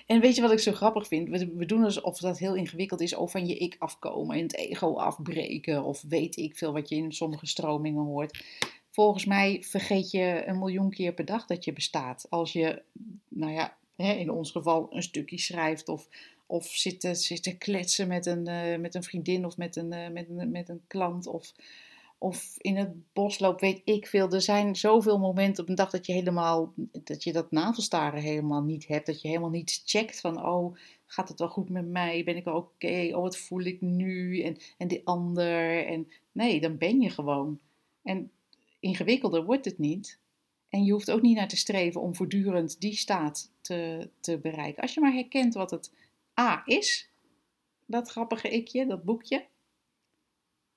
En 0.06 0.20
weet 0.20 0.36
je 0.36 0.42
wat 0.42 0.52
ik 0.52 0.60
zo 0.60 0.72
grappig 0.72 1.08
vind? 1.08 1.30
We, 1.30 1.66
doen 1.66 1.84
alsof 1.84 2.18
dat 2.18 2.40
heel 2.40 2.56
ingewikkeld 2.56 3.02
is, 3.02 3.16
of 3.16 3.32
van 3.32 3.48
je 3.48 3.58
ik 3.58 3.76
afkomen 3.80 4.38
en 4.38 4.44
het 4.44 4.56
ego 4.56 4.94
afbreken, 4.94 5.84
of 5.84 6.02
weet 6.02 6.38
ik 6.38 6.58
veel 6.58 6.74
wat 6.74 6.90
je 6.90 6.96
in 6.96 7.12
sommige 7.12 7.46
stromingen 7.46 8.04
hoort. 8.04 8.44
Volgens 8.90 9.26
mij 9.26 9.64
vergeet 9.64 10.12
je 10.12 10.44
een 10.46 10.60
miljoen 10.60 10.90
keer 10.90 11.14
per 11.14 11.26
dag 11.26 11.46
dat 11.46 11.66
je 11.66 11.74
bestaat. 11.74 12.26
Als 12.30 12.54
je, 12.54 12.82
nou 13.28 13.52
ja, 13.52 13.78
in 13.96 14.32
ons 14.32 14.52
geval 14.52 14.88
een 14.90 15.04
stukje 15.04 15.40
schrijft 15.40 15.88
of, 15.88 16.08
of 16.46 16.66
zit, 16.66 17.00
te, 17.00 17.16
zit 17.16 17.44
te 17.44 17.58
kletsen 17.58 18.08
met 18.08 18.26
een, 18.26 18.48
eh, 18.48 18.80
met 18.80 18.96
een 18.96 19.04
vriendin 19.04 19.46
of 19.46 19.58
met 19.58 19.76
een, 19.76 19.94
eh, 19.94 20.10
met 20.10 20.30
een, 20.30 20.52
met 20.52 20.70
een 20.70 20.82
klant 20.88 21.28
of, 21.28 21.54
of 22.24 22.56
in 22.58 22.78
het 22.78 23.14
bos 23.14 23.40
loopt, 23.40 23.62
weet 23.62 23.82
ik 23.84 24.08
veel. 24.08 24.32
Er 24.32 24.42
zijn 24.42 24.76
zoveel 24.76 25.20
momenten 25.20 25.64
op 25.64 25.70
een 25.70 25.76
dag 25.76 25.90
dat 25.90 26.06
je 26.06 26.14
helemaal, 26.14 26.74
dat 27.04 27.24
je 27.24 27.34
dat 27.34 27.52
navelstaren 27.52 28.22
helemaal 28.22 28.62
niet 28.62 28.88
hebt. 28.88 29.06
Dat 29.06 29.22
je 29.22 29.28
helemaal 29.28 29.50
niet 29.50 29.82
checkt 29.86 30.20
van, 30.20 30.46
oh, 30.46 30.78
gaat 31.06 31.30
het 31.30 31.40
wel 31.40 31.50
goed 31.50 31.70
met 31.70 31.88
mij? 31.88 32.24
Ben 32.24 32.36
ik 32.36 32.48
oké? 32.48 33.10
Oh, 33.12 33.22
wat 33.22 33.38
voel 33.38 33.62
ik 33.62 33.82
nu? 33.82 34.42
En, 34.42 34.58
en 34.78 34.88
die 34.88 35.02
ander? 35.06 35.86
En 35.86 36.08
nee, 36.32 36.62
dan 36.62 36.78
ben 36.78 37.02
je 37.02 37.10
gewoon. 37.10 37.60
En 38.04 38.32
ingewikkelder 38.80 39.46
wordt 39.46 39.66
het 39.66 39.78
niet. 39.78 40.20
En 40.70 40.84
je 40.84 40.92
hoeft 40.92 41.12
ook 41.12 41.22
niet 41.22 41.36
naar 41.38 41.48
te 41.48 41.58
streven 41.58 42.02
om 42.02 42.16
voortdurend 42.16 42.82
die 42.82 42.96
staat 42.96 43.52
te, 43.62 44.10
te 44.20 44.38
bereiken. 44.38 44.82
Als 44.82 44.94
je 44.94 45.00
maar 45.00 45.14
herkent 45.14 45.54
wat 45.54 45.72
het 45.72 45.92
A 46.40 46.62
is, 46.66 47.10
dat 47.86 48.10
grappige 48.10 48.50
ikje, 48.50 48.86
dat 48.86 49.04
boekje. 49.04 49.46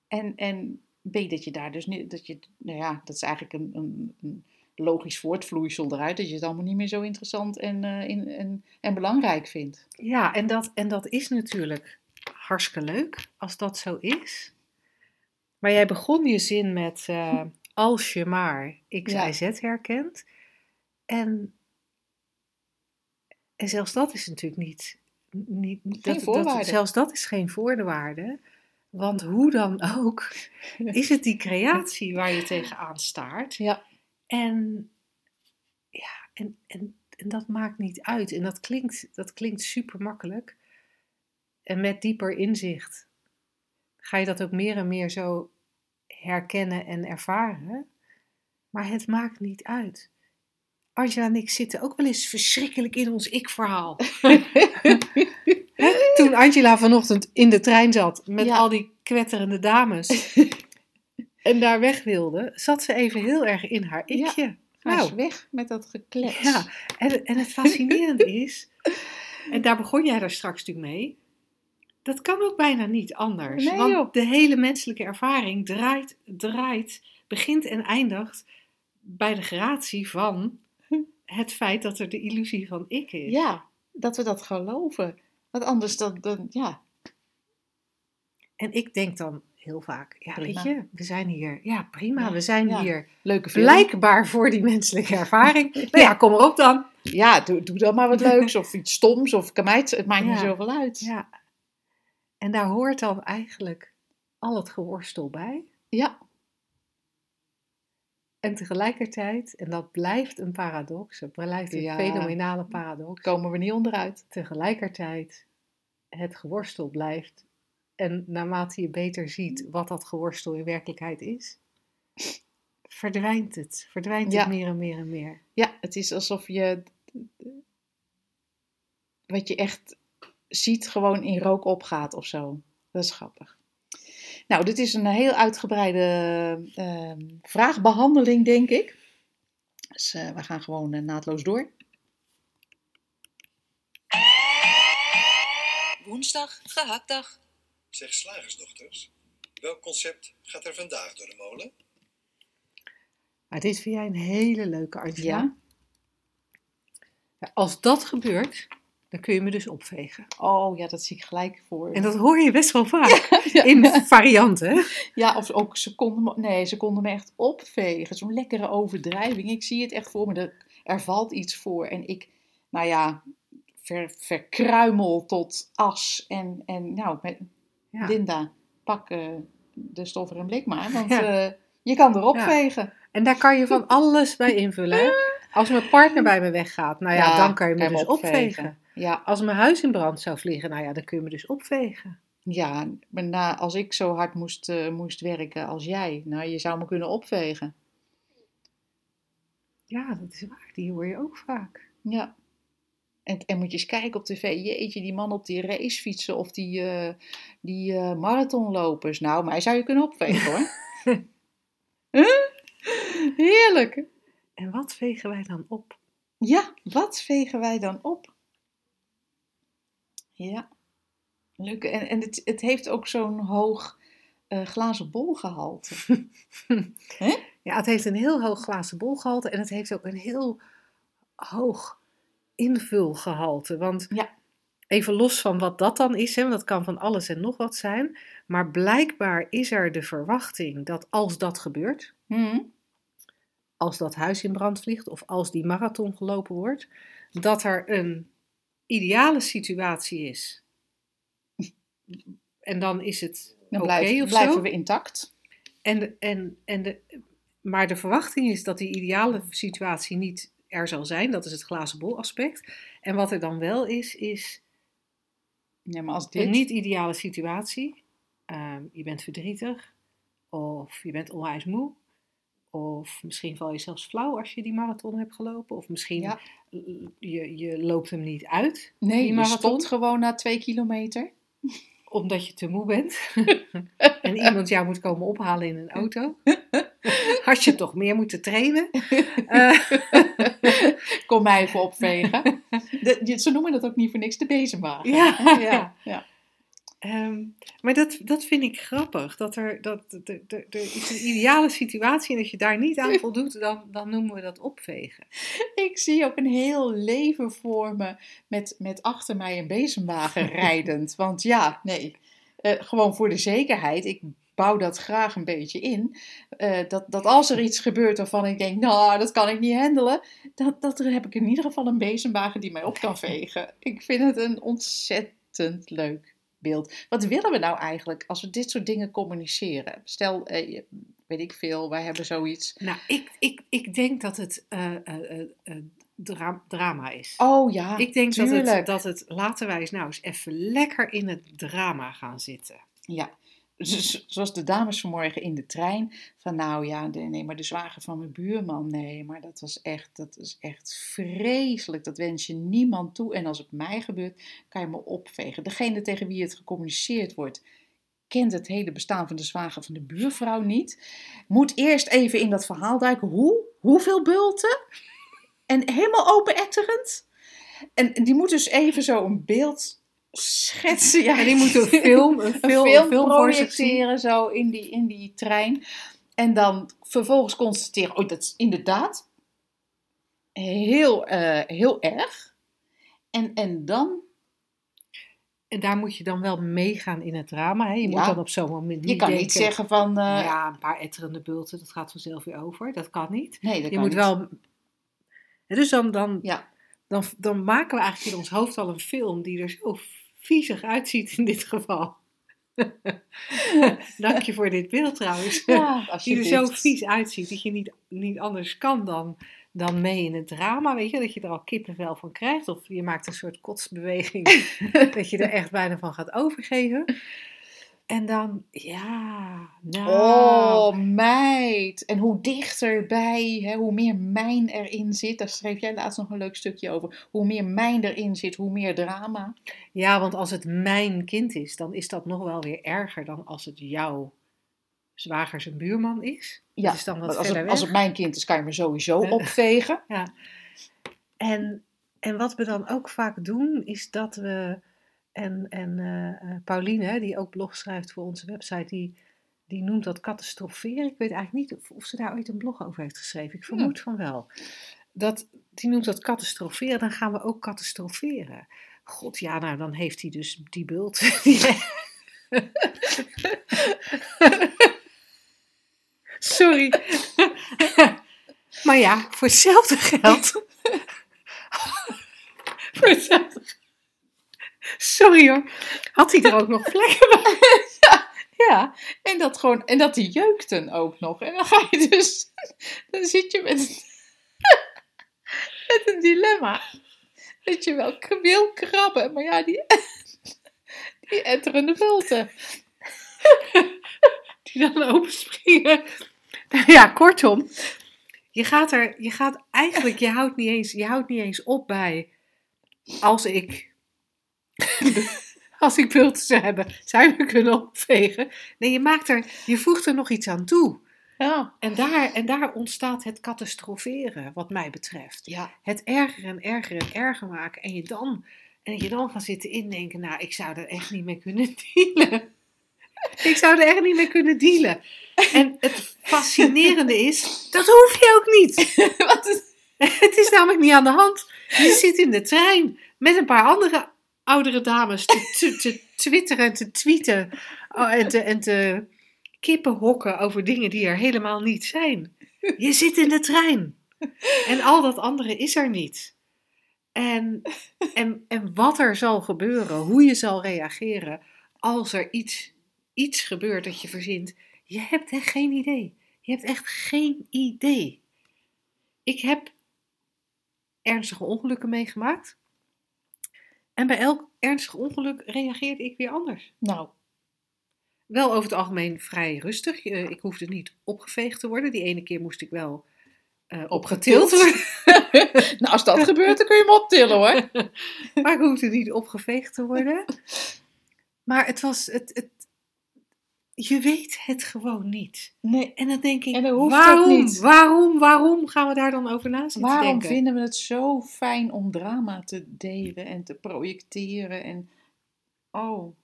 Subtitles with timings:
[0.09, 0.80] En, en
[1.11, 4.14] B, dat je daar dus niet, dat je, nou ja, dat is eigenlijk een, een,
[4.23, 8.29] een logisch voortvloeisel eruit, dat je het allemaal niet meer zo interessant en, uh, in,
[8.29, 9.87] en, en belangrijk vindt.
[9.90, 11.99] Ja, en dat, en dat is natuurlijk
[12.33, 14.53] hartstikke leuk als dat zo is.
[15.59, 17.42] Maar jij begon je zin met uh,
[17.75, 20.25] als je maar X, Y, Z herkent.
[21.07, 21.55] En,
[23.57, 24.99] en zelfs dat is natuurlijk niet.
[25.47, 28.38] niet dat, dat, zelfs dat is geen voorwaarde.
[28.90, 30.33] Want hoe dan ook,
[30.79, 33.55] is het die creatie waar je tegenaan staart.
[33.55, 33.83] Ja.
[34.27, 34.90] En,
[35.88, 38.33] ja, en, en, en dat maakt niet uit.
[38.33, 40.57] En dat klinkt, dat klinkt super makkelijk.
[41.62, 43.09] En met dieper inzicht
[43.96, 45.51] ga je dat ook meer en meer zo
[46.07, 47.88] herkennen en ervaren.
[48.70, 50.11] Maar het maakt niet uit.
[50.96, 53.96] Angela en ik zitten ook wel eens verschrikkelijk in ons ik-verhaal.
[56.14, 60.37] Toen Angela vanochtend in de trein zat met al die kwetterende dames
[61.42, 64.56] en daar weg wilde, zat ze even heel erg in haar ikje.
[64.82, 66.40] Ja, nou, weg met dat geklets.
[66.40, 66.66] Ja,
[66.98, 68.68] en, en het fascinerende is,
[69.50, 71.18] en daar begon jij daar straks natuurlijk mee,
[72.02, 73.64] dat kan ook bijna niet anders.
[73.64, 74.12] Nee, want joh.
[74.12, 78.44] de hele menselijke ervaring draait, draait, begint en eindigt
[79.00, 80.59] bij de gratie van
[81.26, 83.32] het feit dat er de illusie van ik is.
[83.32, 85.18] Ja, dat we dat geloven.
[85.50, 86.80] Want anders dan, dan ja.
[88.56, 90.62] En ik denk dan heel vaak, ja Prima.
[90.62, 92.80] weet je, we zijn hier, ja prima, Ja, we zijn ja.
[92.80, 93.64] hier Leuke film.
[93.64, 95.74] blijkbaar voor die menselijke ervaring.
[95.90, 96.84] Nou ja, kom erop dan.
[97.02, 100.24] Ja, doe, doe dan maar wat leuks of iets stoms of kan mij het, maakt
[100.24, 100.98] niet zoveel uit.
[101.00, 101.28] Ja.
[102.38, 103.92] En daar hoort dan eigenlijk
[104.38, 105.64] al het geworstel bij.
[105.88, 106.18] Ja,
[108.46, 111.96] En tegelijkertijd, en dat blijft een paradox, het blijft een Ja.
[111.96, 113.20] fenomenale paradox.
[113.20, 114.24] komen we niet onderuit.
[114.28, 115.46] Tegelijkertijd,
[116.09, 117.44] het geworstel blijft.
[117.94, 121.59] En naarmate je beter ziet wat dat geworstel in werkelijkheid is,
[122.82, 123.87] verdwijnt het.
[123.90, 124.38] Verdwijnt Ja.
[124.40, 125.42] het meer en meer en meer.
[125.54, 126.82] Ja, het is alsof je
[129.26, 129.96] wat je echt
[130.48, 132.61] ziet gewoon in rook opgaat of zo.
[132.90, 133.56] Dat is grappig.
[134.46, 138.96] Nou, dit is een heel uitgebreide ehm, vraagbehandeling, denk ik.
[139.88, 141.70] Dus eh, we gaan gewoon eh, naadloos door.
[146.04, 147.40] Woensdag, gehaktdag.
[147.90, 149.11] Zeg slagersdochters,
[149.54, 151.72] welk concept gaat er vandaag door de molen?
[153.48, 155.26] Maar dit vind jij een hele leuke, Angela.
[155.26, 155.56] Ja?
[157.38, 158.68] Ja, Als dat gebeurt,
[159.16, 160.26] dan kun je me dus opvegen.
[160.38, 161.92] Oh ja, dat zie ik gelijk voor.
[161.92, 163.29] En dat hoor je best wel vaak.
[163.52, 164.85] ja, In varianten.
[165.14, 168.16] ja, of ook ze konden me, nee, ze konden me echt opvegen.
[168.16, 169.50] Zo'n lekkere overdrijving.
[169.50, 170.35] Ik zie het echt voor me.
[170.35, 171.87] Er, er valt iets voor.
[171.87, 172.29] En ik,
[172.70, 173.22] nou ja,
[173.83, 176.24] ver, verkruimel tot as.
[176.29, 177.38] En, en nou, met,
[177.90, 178.07] Ja.
[178.07, 178.52] Linda,
[178.85, 179.29] pak eh,
[179.72, 180.90] de stoffer en blik maar.
[180.92, 181.46] Want eh,
[181.83, 182.92] je kan erop vegen.
[183.12, 185.12] En daar kan je van alles bij invullen.
[185.57, 188.38] Als mijn partner bij me weggaat, nou ja, Ja, dan kan je me dus opvegen.
[188.38, 188.79] opvegen.
[188.95, 191.47] Ja, Als mijn huis in brand zou vliegen, nou ja, dan kun je me dus
[191.47, 192.19] opvegen.
[192.42, 196.59] ja maar na, als ik zo hard moest, eh, moest werken als jij, nou, je
[196.59, 197.75] zou me kunnen opvegen.
[199.85, 200.71] Ja, dat is waar.
[200.75, 201.88] Die hoor je ook vaak.
[202.03, 202.35] Ja.
[203.23, 204.42] En, en moet je eens kijken op tv.
[204.42, 207.14] Jeetje, die man op die racefietsen of die, eh,
[207.61, 209.21] die eh, marathonlopers.
[209.21, 210.66] Nou, mij zou je kunnen opvegen hoor.
[212.11, 212.27] Huh?
[213.37, 214.03] Heerlijk.
[214.57, 215.99] En wat vegen wij dan op?
[216.38, 218.35] Ja, wat vegen wij dan op?
[220.33, 220.69] Ja,
[221.57, 221.85] leuk.
[221.85, 223.99] En, en het, het heeft ook zo'n hoog
[224.49, 225.95] eh, glazen bolgehalte.
[227.62, 230.61] Ja, het heeft een heel hoog glazen bolgehalte en het heeft ook een heel
[231.35, 232.01] hoog
[232.55, 233.77] invulgehalte.
[233.77, 234.35] Want Ja.
[234.87, 237.57] even los van wat dat dan is, hè, want dat kan van alles en nog
[237.57, 238.19] wat zijn.
[238.46, 242.59] Maar blijkbaar is er de verwachting dat als dat gebeurt, Hm?
[243.77, 246.88] Als dat huis in brand vliegt of als die marathon gelopen wordt,
[247.31, 248.31] dat er een
[248.87, 250.62] ideale situatie is.
[252.60, 254.60] En dan is het Dan blijf- of blijven zo.
[254.60, 255.35] we intact.
[255.83, 256.98] En, en, en de,
[257.60, 261.31] maar de verwachting is dat die ideale situatie niet er zal zijn.
[261.31, 262.72] Dat is het glazen bol aspect.
[263.00, 264.62] En wat er dan wel is, is
[265.83, 266.50] Ja, maar als een dit...
[266.50, 268.02] niet ideale situatie.
[268.44, 269.94] Ehm, je bent verdrietig.
[270.48, 271.92] Of je bent onwijs moe.
[272.77, 275.77] Of misschien val je zelfs flauw als je die marathon hebt gelopen.
[275.77, 276.38] Of misschien Ja.
[277.18, 279.58] je, je loopt hem niet uit, Nee, die je marathon.
[279.58, 281.31] stopt gewoon na twee kilometer.
[282.08, 283.18] omdat je te moe bent.
[284.22, 286.37] en iemand jou moet komen ophalen in een auto.
[287.44, 288.88] Had je toch meer moeten trainen?
[289.46, 289.81] Eh,
[291.27, 292.42] Kom mij even opvegen.
[293.00, 295.10] De- je- ze noemen dat ook niet voor niks de bezemwagen.
[295.10, 295.94] Ja, ja.
[296.04, 296.27] ja.
[296.99, 297.42] Ehm,
[297.81, 299.37] maar dat, dat vind ik grappig.
[299.37, 302.99] Dat er, dat, er, er, er is een ideale situatie en als je daar niet
[302.99, 305.27] aan voldoet, dan, dan noemen we dat opvegen.
[305.75, 308.15] Ik zie ook een heel leven voor me
[308.47, 311.15] met, met achter mij een bezemwagen rijdend.
[311.15, 312.17] Want ja, nee,
[312.57, 314.05] eh, gewoon voor de zekerheid.
[314.05, 314.21] Ik
[314.55, 316.17] bouw dat graag een beetje in.
[316.49, 319.77] eh, dat, dat als er iets gebeurt waarvan ik denk, nou, dat kan ik niet
[319.77, 320.21] handelen.
[320.55, 323.75] Dat, dat er heb ik in ieder geval een bezemwagen die mij op kan vegen.
[323.79, 326.92] Ik vind het een ontzettend leuk beeld.
[327.09, 330.00] Wat willen we nou eigenlijk als we dit soort dingen communiceren?
[330.04, 330.81] Stel, eh,
[331.27, 332.75] weet ik veel, wij hebben zoiets.
[332.79, 335.46] Nou, ik, ik, ik denk dat het eh, eh,
[336.15, 337.35] dra- drama is.
[337.37, 341.13] Oh ja, ik denk dat het, dat het, laten wij eens nou eens even lekker
[341.13, 342.81] in het drama gaan zitten.
[343.00, 343.31] Ja,
[343.77, 346.12] zoals de dames vanmorgen in de trein.
[346.38, 350.10] Van nou ja, nee, maar de zwager van mijn buurman, nee, maar dat was echt,
[350.12, 352.04] dat is echt vreselijk.
[352.04, 353.35] Dat wens je niemand toe.
[353.35, 355.64] En als het mij gebeurt, kan je me opvegen.
[355.64, 357.62] Degene tegen wie het gecommuniceerd wordt,
[358.29, 361.08] kent het hele bestaan van de zwager van de buurvrouw niet.
[361.48, 363.29] Moet eerst even in dat verhaal duiken.
[363.29, 363.64] Hoe?
[363.81, 364.79] Hoeveel bulten?
[365.66, 367.29] En helemaal openetterend.
[367.94, 370.04] En die moet dus even zo een beeld
[370.37, 371.22] schetsen.
[371.22, 375.32] Ja, En die moet een film, een film, een projecteren zo in die, in die
[375.34, 375.84] trein.
[376.34, 379.30] En dan vervolgens constateren, oh dat is inderdaad
[380.52, 382.54] heel, eh, heel erg.
[383.30, 384.20] En, en dan,
[385.68, 387.87] En daar moet je dan wel meegaan in het drama.
[387.87, 387.94] Hè?
[387.94, 390.44] Je moet dan op zo'n moment niet je kan denken, niet zeggen van, eh, nou
[390.44, 392.92] ja, een paar etterende bulten, dat gaat vanzelf weer over.
[392.92, 393.58] Dat kan niet.
[393.60, 394.18] nee dat Je kan moet niet.
[394.18, 394.48] wel...
[395.66, 396.68] Dus dan, dan, Ja,
[397.06, 399.96] dan, dan maken we eigenlijk in ons hoofd al een film die er zo
[400.47, 402.17] viezig uitziet in dit geval.
[404.19, 405.63] Dank je voor dit beeld trouwens.
[405.67, 409.37] ja die er zo vies uitziet dat je niet, niet anders kan dan,
[409.73, 410.94] dan mee in het drama.
[410.94, 412.69] Weet je, dat je er al kippenvel van krijgt.
[412.69, 414.44] Of je maakt een soort kotsbeweging
[415.15, 417.05] dat je er echt bijna van gaat overgeven.
[418.07, 420.11] En dan, ja, nou...
[420.11, 422.04] Oh, meid.
[422.04, 425.38] En hoe dichterbij, hè, hoe meer mijn erin zit.
[425.38, 427.27] Daar schreef jij laatst nog een leuk stukje over.
[427.31, 429.54] Hoe meer mijn erin zit, hoe meer drama.
[429.92, 433.44] Ja, want als het mijn kind is, dan is dat nog wel weer erger dan
[433.44, 434.33] als het jouw
[435.15, 436.63] zwager zijn buurman is.
[436.75, 439.19] Ja, is dan wat als het, als het mijn kind is, kan je me sowieso
[439.19, 440.02] opvegen.
[440.09, 440.27] Ja.
[441.37, 441.85] En,
[442.19, 444.79] en wat we dan ook vaak doen, is dat we.
[445.37, 449.14] En, en eh, eh, Pauline, die ook blog schrijft voor onze website, die,
[449.66, 451.04] die noemt dat catastroferen.
[451.04, 453.58] Ik weet eigenlijk niet of, of ze daar ooit een blog over heeft geschreven.
[453.58, 454.46] Ik vermoed van wel.
[455.12, 458.66] Dat, die noemt dat catastroferen, dan gaan we ook catastroferen.
[459.04, 461.16] God, ja, nou dan heeft hij dus die bult.
[466.38, 466.92] Sorry.
[468.84, 470.50] maar ja, voor hetzelfde geld.
[472.96, 473.85] voor hetzelfde geld.
[474.96, 475.70] Sorry hoor.
[476.12, 477.58] Had hij er ook nog vlekken bij?
[478.68, 481.40] Ja, en dat gewoon, en dat die jeukten ook nog.
[481.40, 482.46] En dan ga je dus,
[483.10, 483.78] dan zit je met,
[485.88, 486.82] met een dilemma.
[487.64, 489.84] Dat je wel wil krabben, maar ja, die,
[491.28, 492.50] die etterende bulten.
[494.62, 496.04] Die dan openspringen.
[496.68, 497.68] Nou ja, kortom.
[498.50, 501.87] Je gaat er, je gaat eigenlijk, je houdt niet eens, je houdt niet eens op
[501.87, 502.32] bij.
[503.20, 503.94] Als ik.
[505.79, 508.48] Als ik bulten zou hebben, zou je me kunnen opvegen.
[508.79, 510.98] Nee, je maakt er, je voegt er nog iets aan toe.
[511.38, 515.40] Ja, En daar, en daar ontstaat het catastroferen, wat mij betreft.
[515.44, 515.72] ja.
[515.83, 517.83] Het erger en erger en erger maken.
[517.83, 518.44] En je dan,
[518.83, 522.54] en je dan gaan zitten indenken, nou, ik zou er echt niet mee kunnen dealen.
[523.42, 525.00] Ik zou er echt niet mee kunnen dealen.
[525.52, 528.94] En het fascinerende is, dat hoef je ook niet.
[529.35, 529.62] Wat is-
[530.18, 531.50] Het is namelijk niet aan de hand.
[531.68, 534.08] Je zit in de trein met een paar andere
[534.47, 537.51] oudere dames te, te, te te tweeten.
[537.88, 539.05] oh, en, te, en te
[539.61, 542.37] kippenhokken over dingen die er helemaal niet zijn.
[542.77, 543.97] Je zit in de trein.
[544.67, 546.37] En al dat andere is er niet.
[547.13, 547.63] En,
[548.15, 551.40] en, en wat er zal gebeuren, hoe je zal reageren
[551.79, 552.73] als er iets,
[553.15, 556.17] iets gebeurt dat je verzint, je hebt echt geen idee.
[556.40, 558.23] Je hebt echt geen idee.
[559.23, 559.73] Ik heb
[561.03, 562.59] ernstige ongelukken meegemaakt.
[563.97, 566.73] En bij elk ernstig ongeluk reageerde ik weer anders.
[566.79, 567.09] Nou,
[568.27, 570.05] Wel over het algemeen vrij rustig.
[570.05, 571.90] Eh, ik hoefde niet opgeveegd te worden.
[571.90, 573.05] Die ene keer moest ik wel
[573.67, 574.75] eh, opgetild worden.
[575.79, 577.71] nou, als dat gebeurt, dan kun je hem optillen hoor.
[578.42, 580.25] maar ik hoefde niet opgeveegd te worden.
[581.44, 582.49] Maar het was, het, het,
[583.79, 585.54] je weet het gewoon niet.
[585.60, 585.94] Nee.
[585.94, 589.81] En dan denk ik, En waarom, waarom, waarom gaan we daar dan over na zitten
[589.81, 590.29] Waarom denken?
[590.29, 594.64] vinden we het zo fijn om drama te delen en te projecteren?
[594.64, 594.90] En
[595.70, 596.16] oh,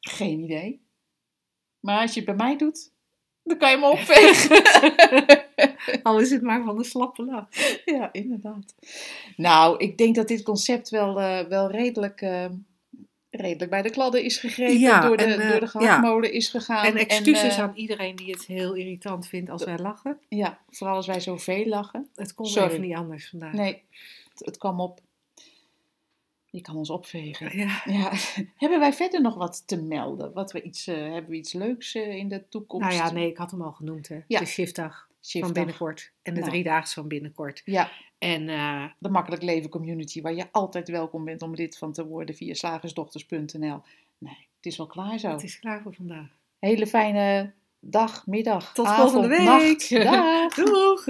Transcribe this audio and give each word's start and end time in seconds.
geen 0.00 0.40
idee. 0.40 0.82
Maar 1.80 2.00
als 2.00 2.14
je 2.14 2.20
het 2.20 2.36
bij 2.36 2.46
mij 2.46 2.56
doet, 2.56 2.92
dan 3.42 3.58
kan 3.58 3.70
je 3.70 3.76
me 3.76 3.86
opvegen. 3.90 4.62
Al 6.02 6.20
is 6.20 6.30
het 6.30 6.42
maar 6.42 6.64
van 6.64 6.76
de 6.76 6.84
slappe 6.84 7.24
lach. 7.24 7.48
ja, 7.84 8.12
inderdaad. 8.12 8.74
Nou, 9.36 9.78
ik 9.78 9.98
denk 9.98 10.14
dat 10.14 10.28
dit 10.28 10.42
concept 10.42 10.90
wel, 10.90 11.20
eh, 11.20 11.46
wel 11.46 11.70
redelijk, 11.70 12.20
eh, 12.20 12.46
redelijk 13.40 13.70
bij 13.70 13.82
de 13.82 13.90
kladden 13.90 14.22
is 14.24 14.36
gegrepen. 14.38 14.78
Ja, 14.78 15.00
door, 15.00 15.16
de, 15.16 15.24
en, 15.24 15.40
eh, 15.40 15.50
door 15.50 15.60
de 15.60 15.66
gehaktmolen 15.66 16.32
is 16.32 16.48
gegaan. 16.48 16.84
En 16.84 16.96
excuses 16.96 17.56
eh, 17.56 17.62
aan 17.62 17.72
iedereen 17.74 18.16
die 18.16 18.30
het 18.30 18.46
heel 18.46 18.74
irritant 18.74 19.26
vindt 19.26 19.50
als 19.50 19.64
wij 19.64 19.78
lachen. 19.78 20.18
Ja, 20.28 20.58
vooral 20.70 20.96
als 20.96 21.06
wij 21.06 21.20
zoveel 21.20 21.66
lachen. 21.66 22.08
Het 22.14 22.34
kon 22.34 22.46
Sorry. 22.46 22.68
even 22.68 22.80
niet 22.80 22.94
anders 22.94 23.28
vandaag. 23.28 23.52
Nee, 23.52 23.82
het, 24.32 24.46
het 24.46 24.58
kwam 24.58 24.80
op. 24.80 25.00
Je 26.50 26.60
kan 26.60 26.76
ons 26.76 26.90
opvegen. 26.90 27.58
Ja. 27.58 27.82
Ja. 27.84 28.12
Hebben 28.62 28.78
wij 28.78 28.92
verder 28.92 29.20
nog 29.20 29.34
wat 29.34 29.62
te 29.66 29.82
melden? 29.82 30.32
Wat 30.32 30.52
we 30.52 30.62
iets, 30.62 30.86
eh, 30.86 30.94
hebben 30.96 31.30
we 31.30 31.36
iets 31.36 31.52
leuks 31.52 31.94
in 31.94 32.28
de 32.28 32.48
toekomst? 32.48 32.88
Nou 32.88 32.98
ja, 32.98 33.12
nee, 33.12 33.30
ik 33.30 33.36
had 33.36 33.50
hem 33.50 33.62
al 33.62 33.72
genoemd. 33.72 34.08
Hè. 34.08 34.18
Ja. 34.26 34.38
De 34.38 34.46
shiftdag 34.46 35.08
Shiftdag. 35.22 35.52
van 35.52 35.52
binnenkort. 35.52 36.12
En 36.22 36.34
de 36.34 36.40
Nou. 36.40 36.52
driedaagse 36.52 36.94
van 36.94 37.08
binnenkort. 37.08 37.62
Ja, 37.64 37.90
En 38.24 38.48
eh, 38.48 38.84
de 38.98 39.08
Makkelijk 39.08 39.42
Leven 39.42 39.70
Community, 39.70 40.20
waar 40.22 40.34
je 40.34 40.46
altijd 40.52 40.88
welkom 40.88 41.24
bent 41.24 41.42
om 41.42 41.54
lid 41.54 41.78
van 41.78 41.92
te 41.92 42.06
worden 42.06 42.34
via 42.34 42.54
slagersdochters.nl. 42.54 43.82
Nee, 44.18 44.48
het 44.56 44.66
is 44.66 44.76
wel 44.76 44.86
klaar 44.86 45.18
zo. 45.18 45.28
het 45.28 45.42
is 45.42 45.58
klaar 45.58 45.82
voor 45.82 45.94
vandaag. 45.94 46.28
Hele 46.58 46.86
fijne 46.86 47.52
dag, 47.80 48.26
middag, 48.26 48.72
Tot 48.72 48.86
avond, 48.86 49.10
volgende 49.10 49.36
week. 49.36 49.46
nacht. 49.46 49.90
Dag. 50.12 50.54
Doeg! 50.54 51.06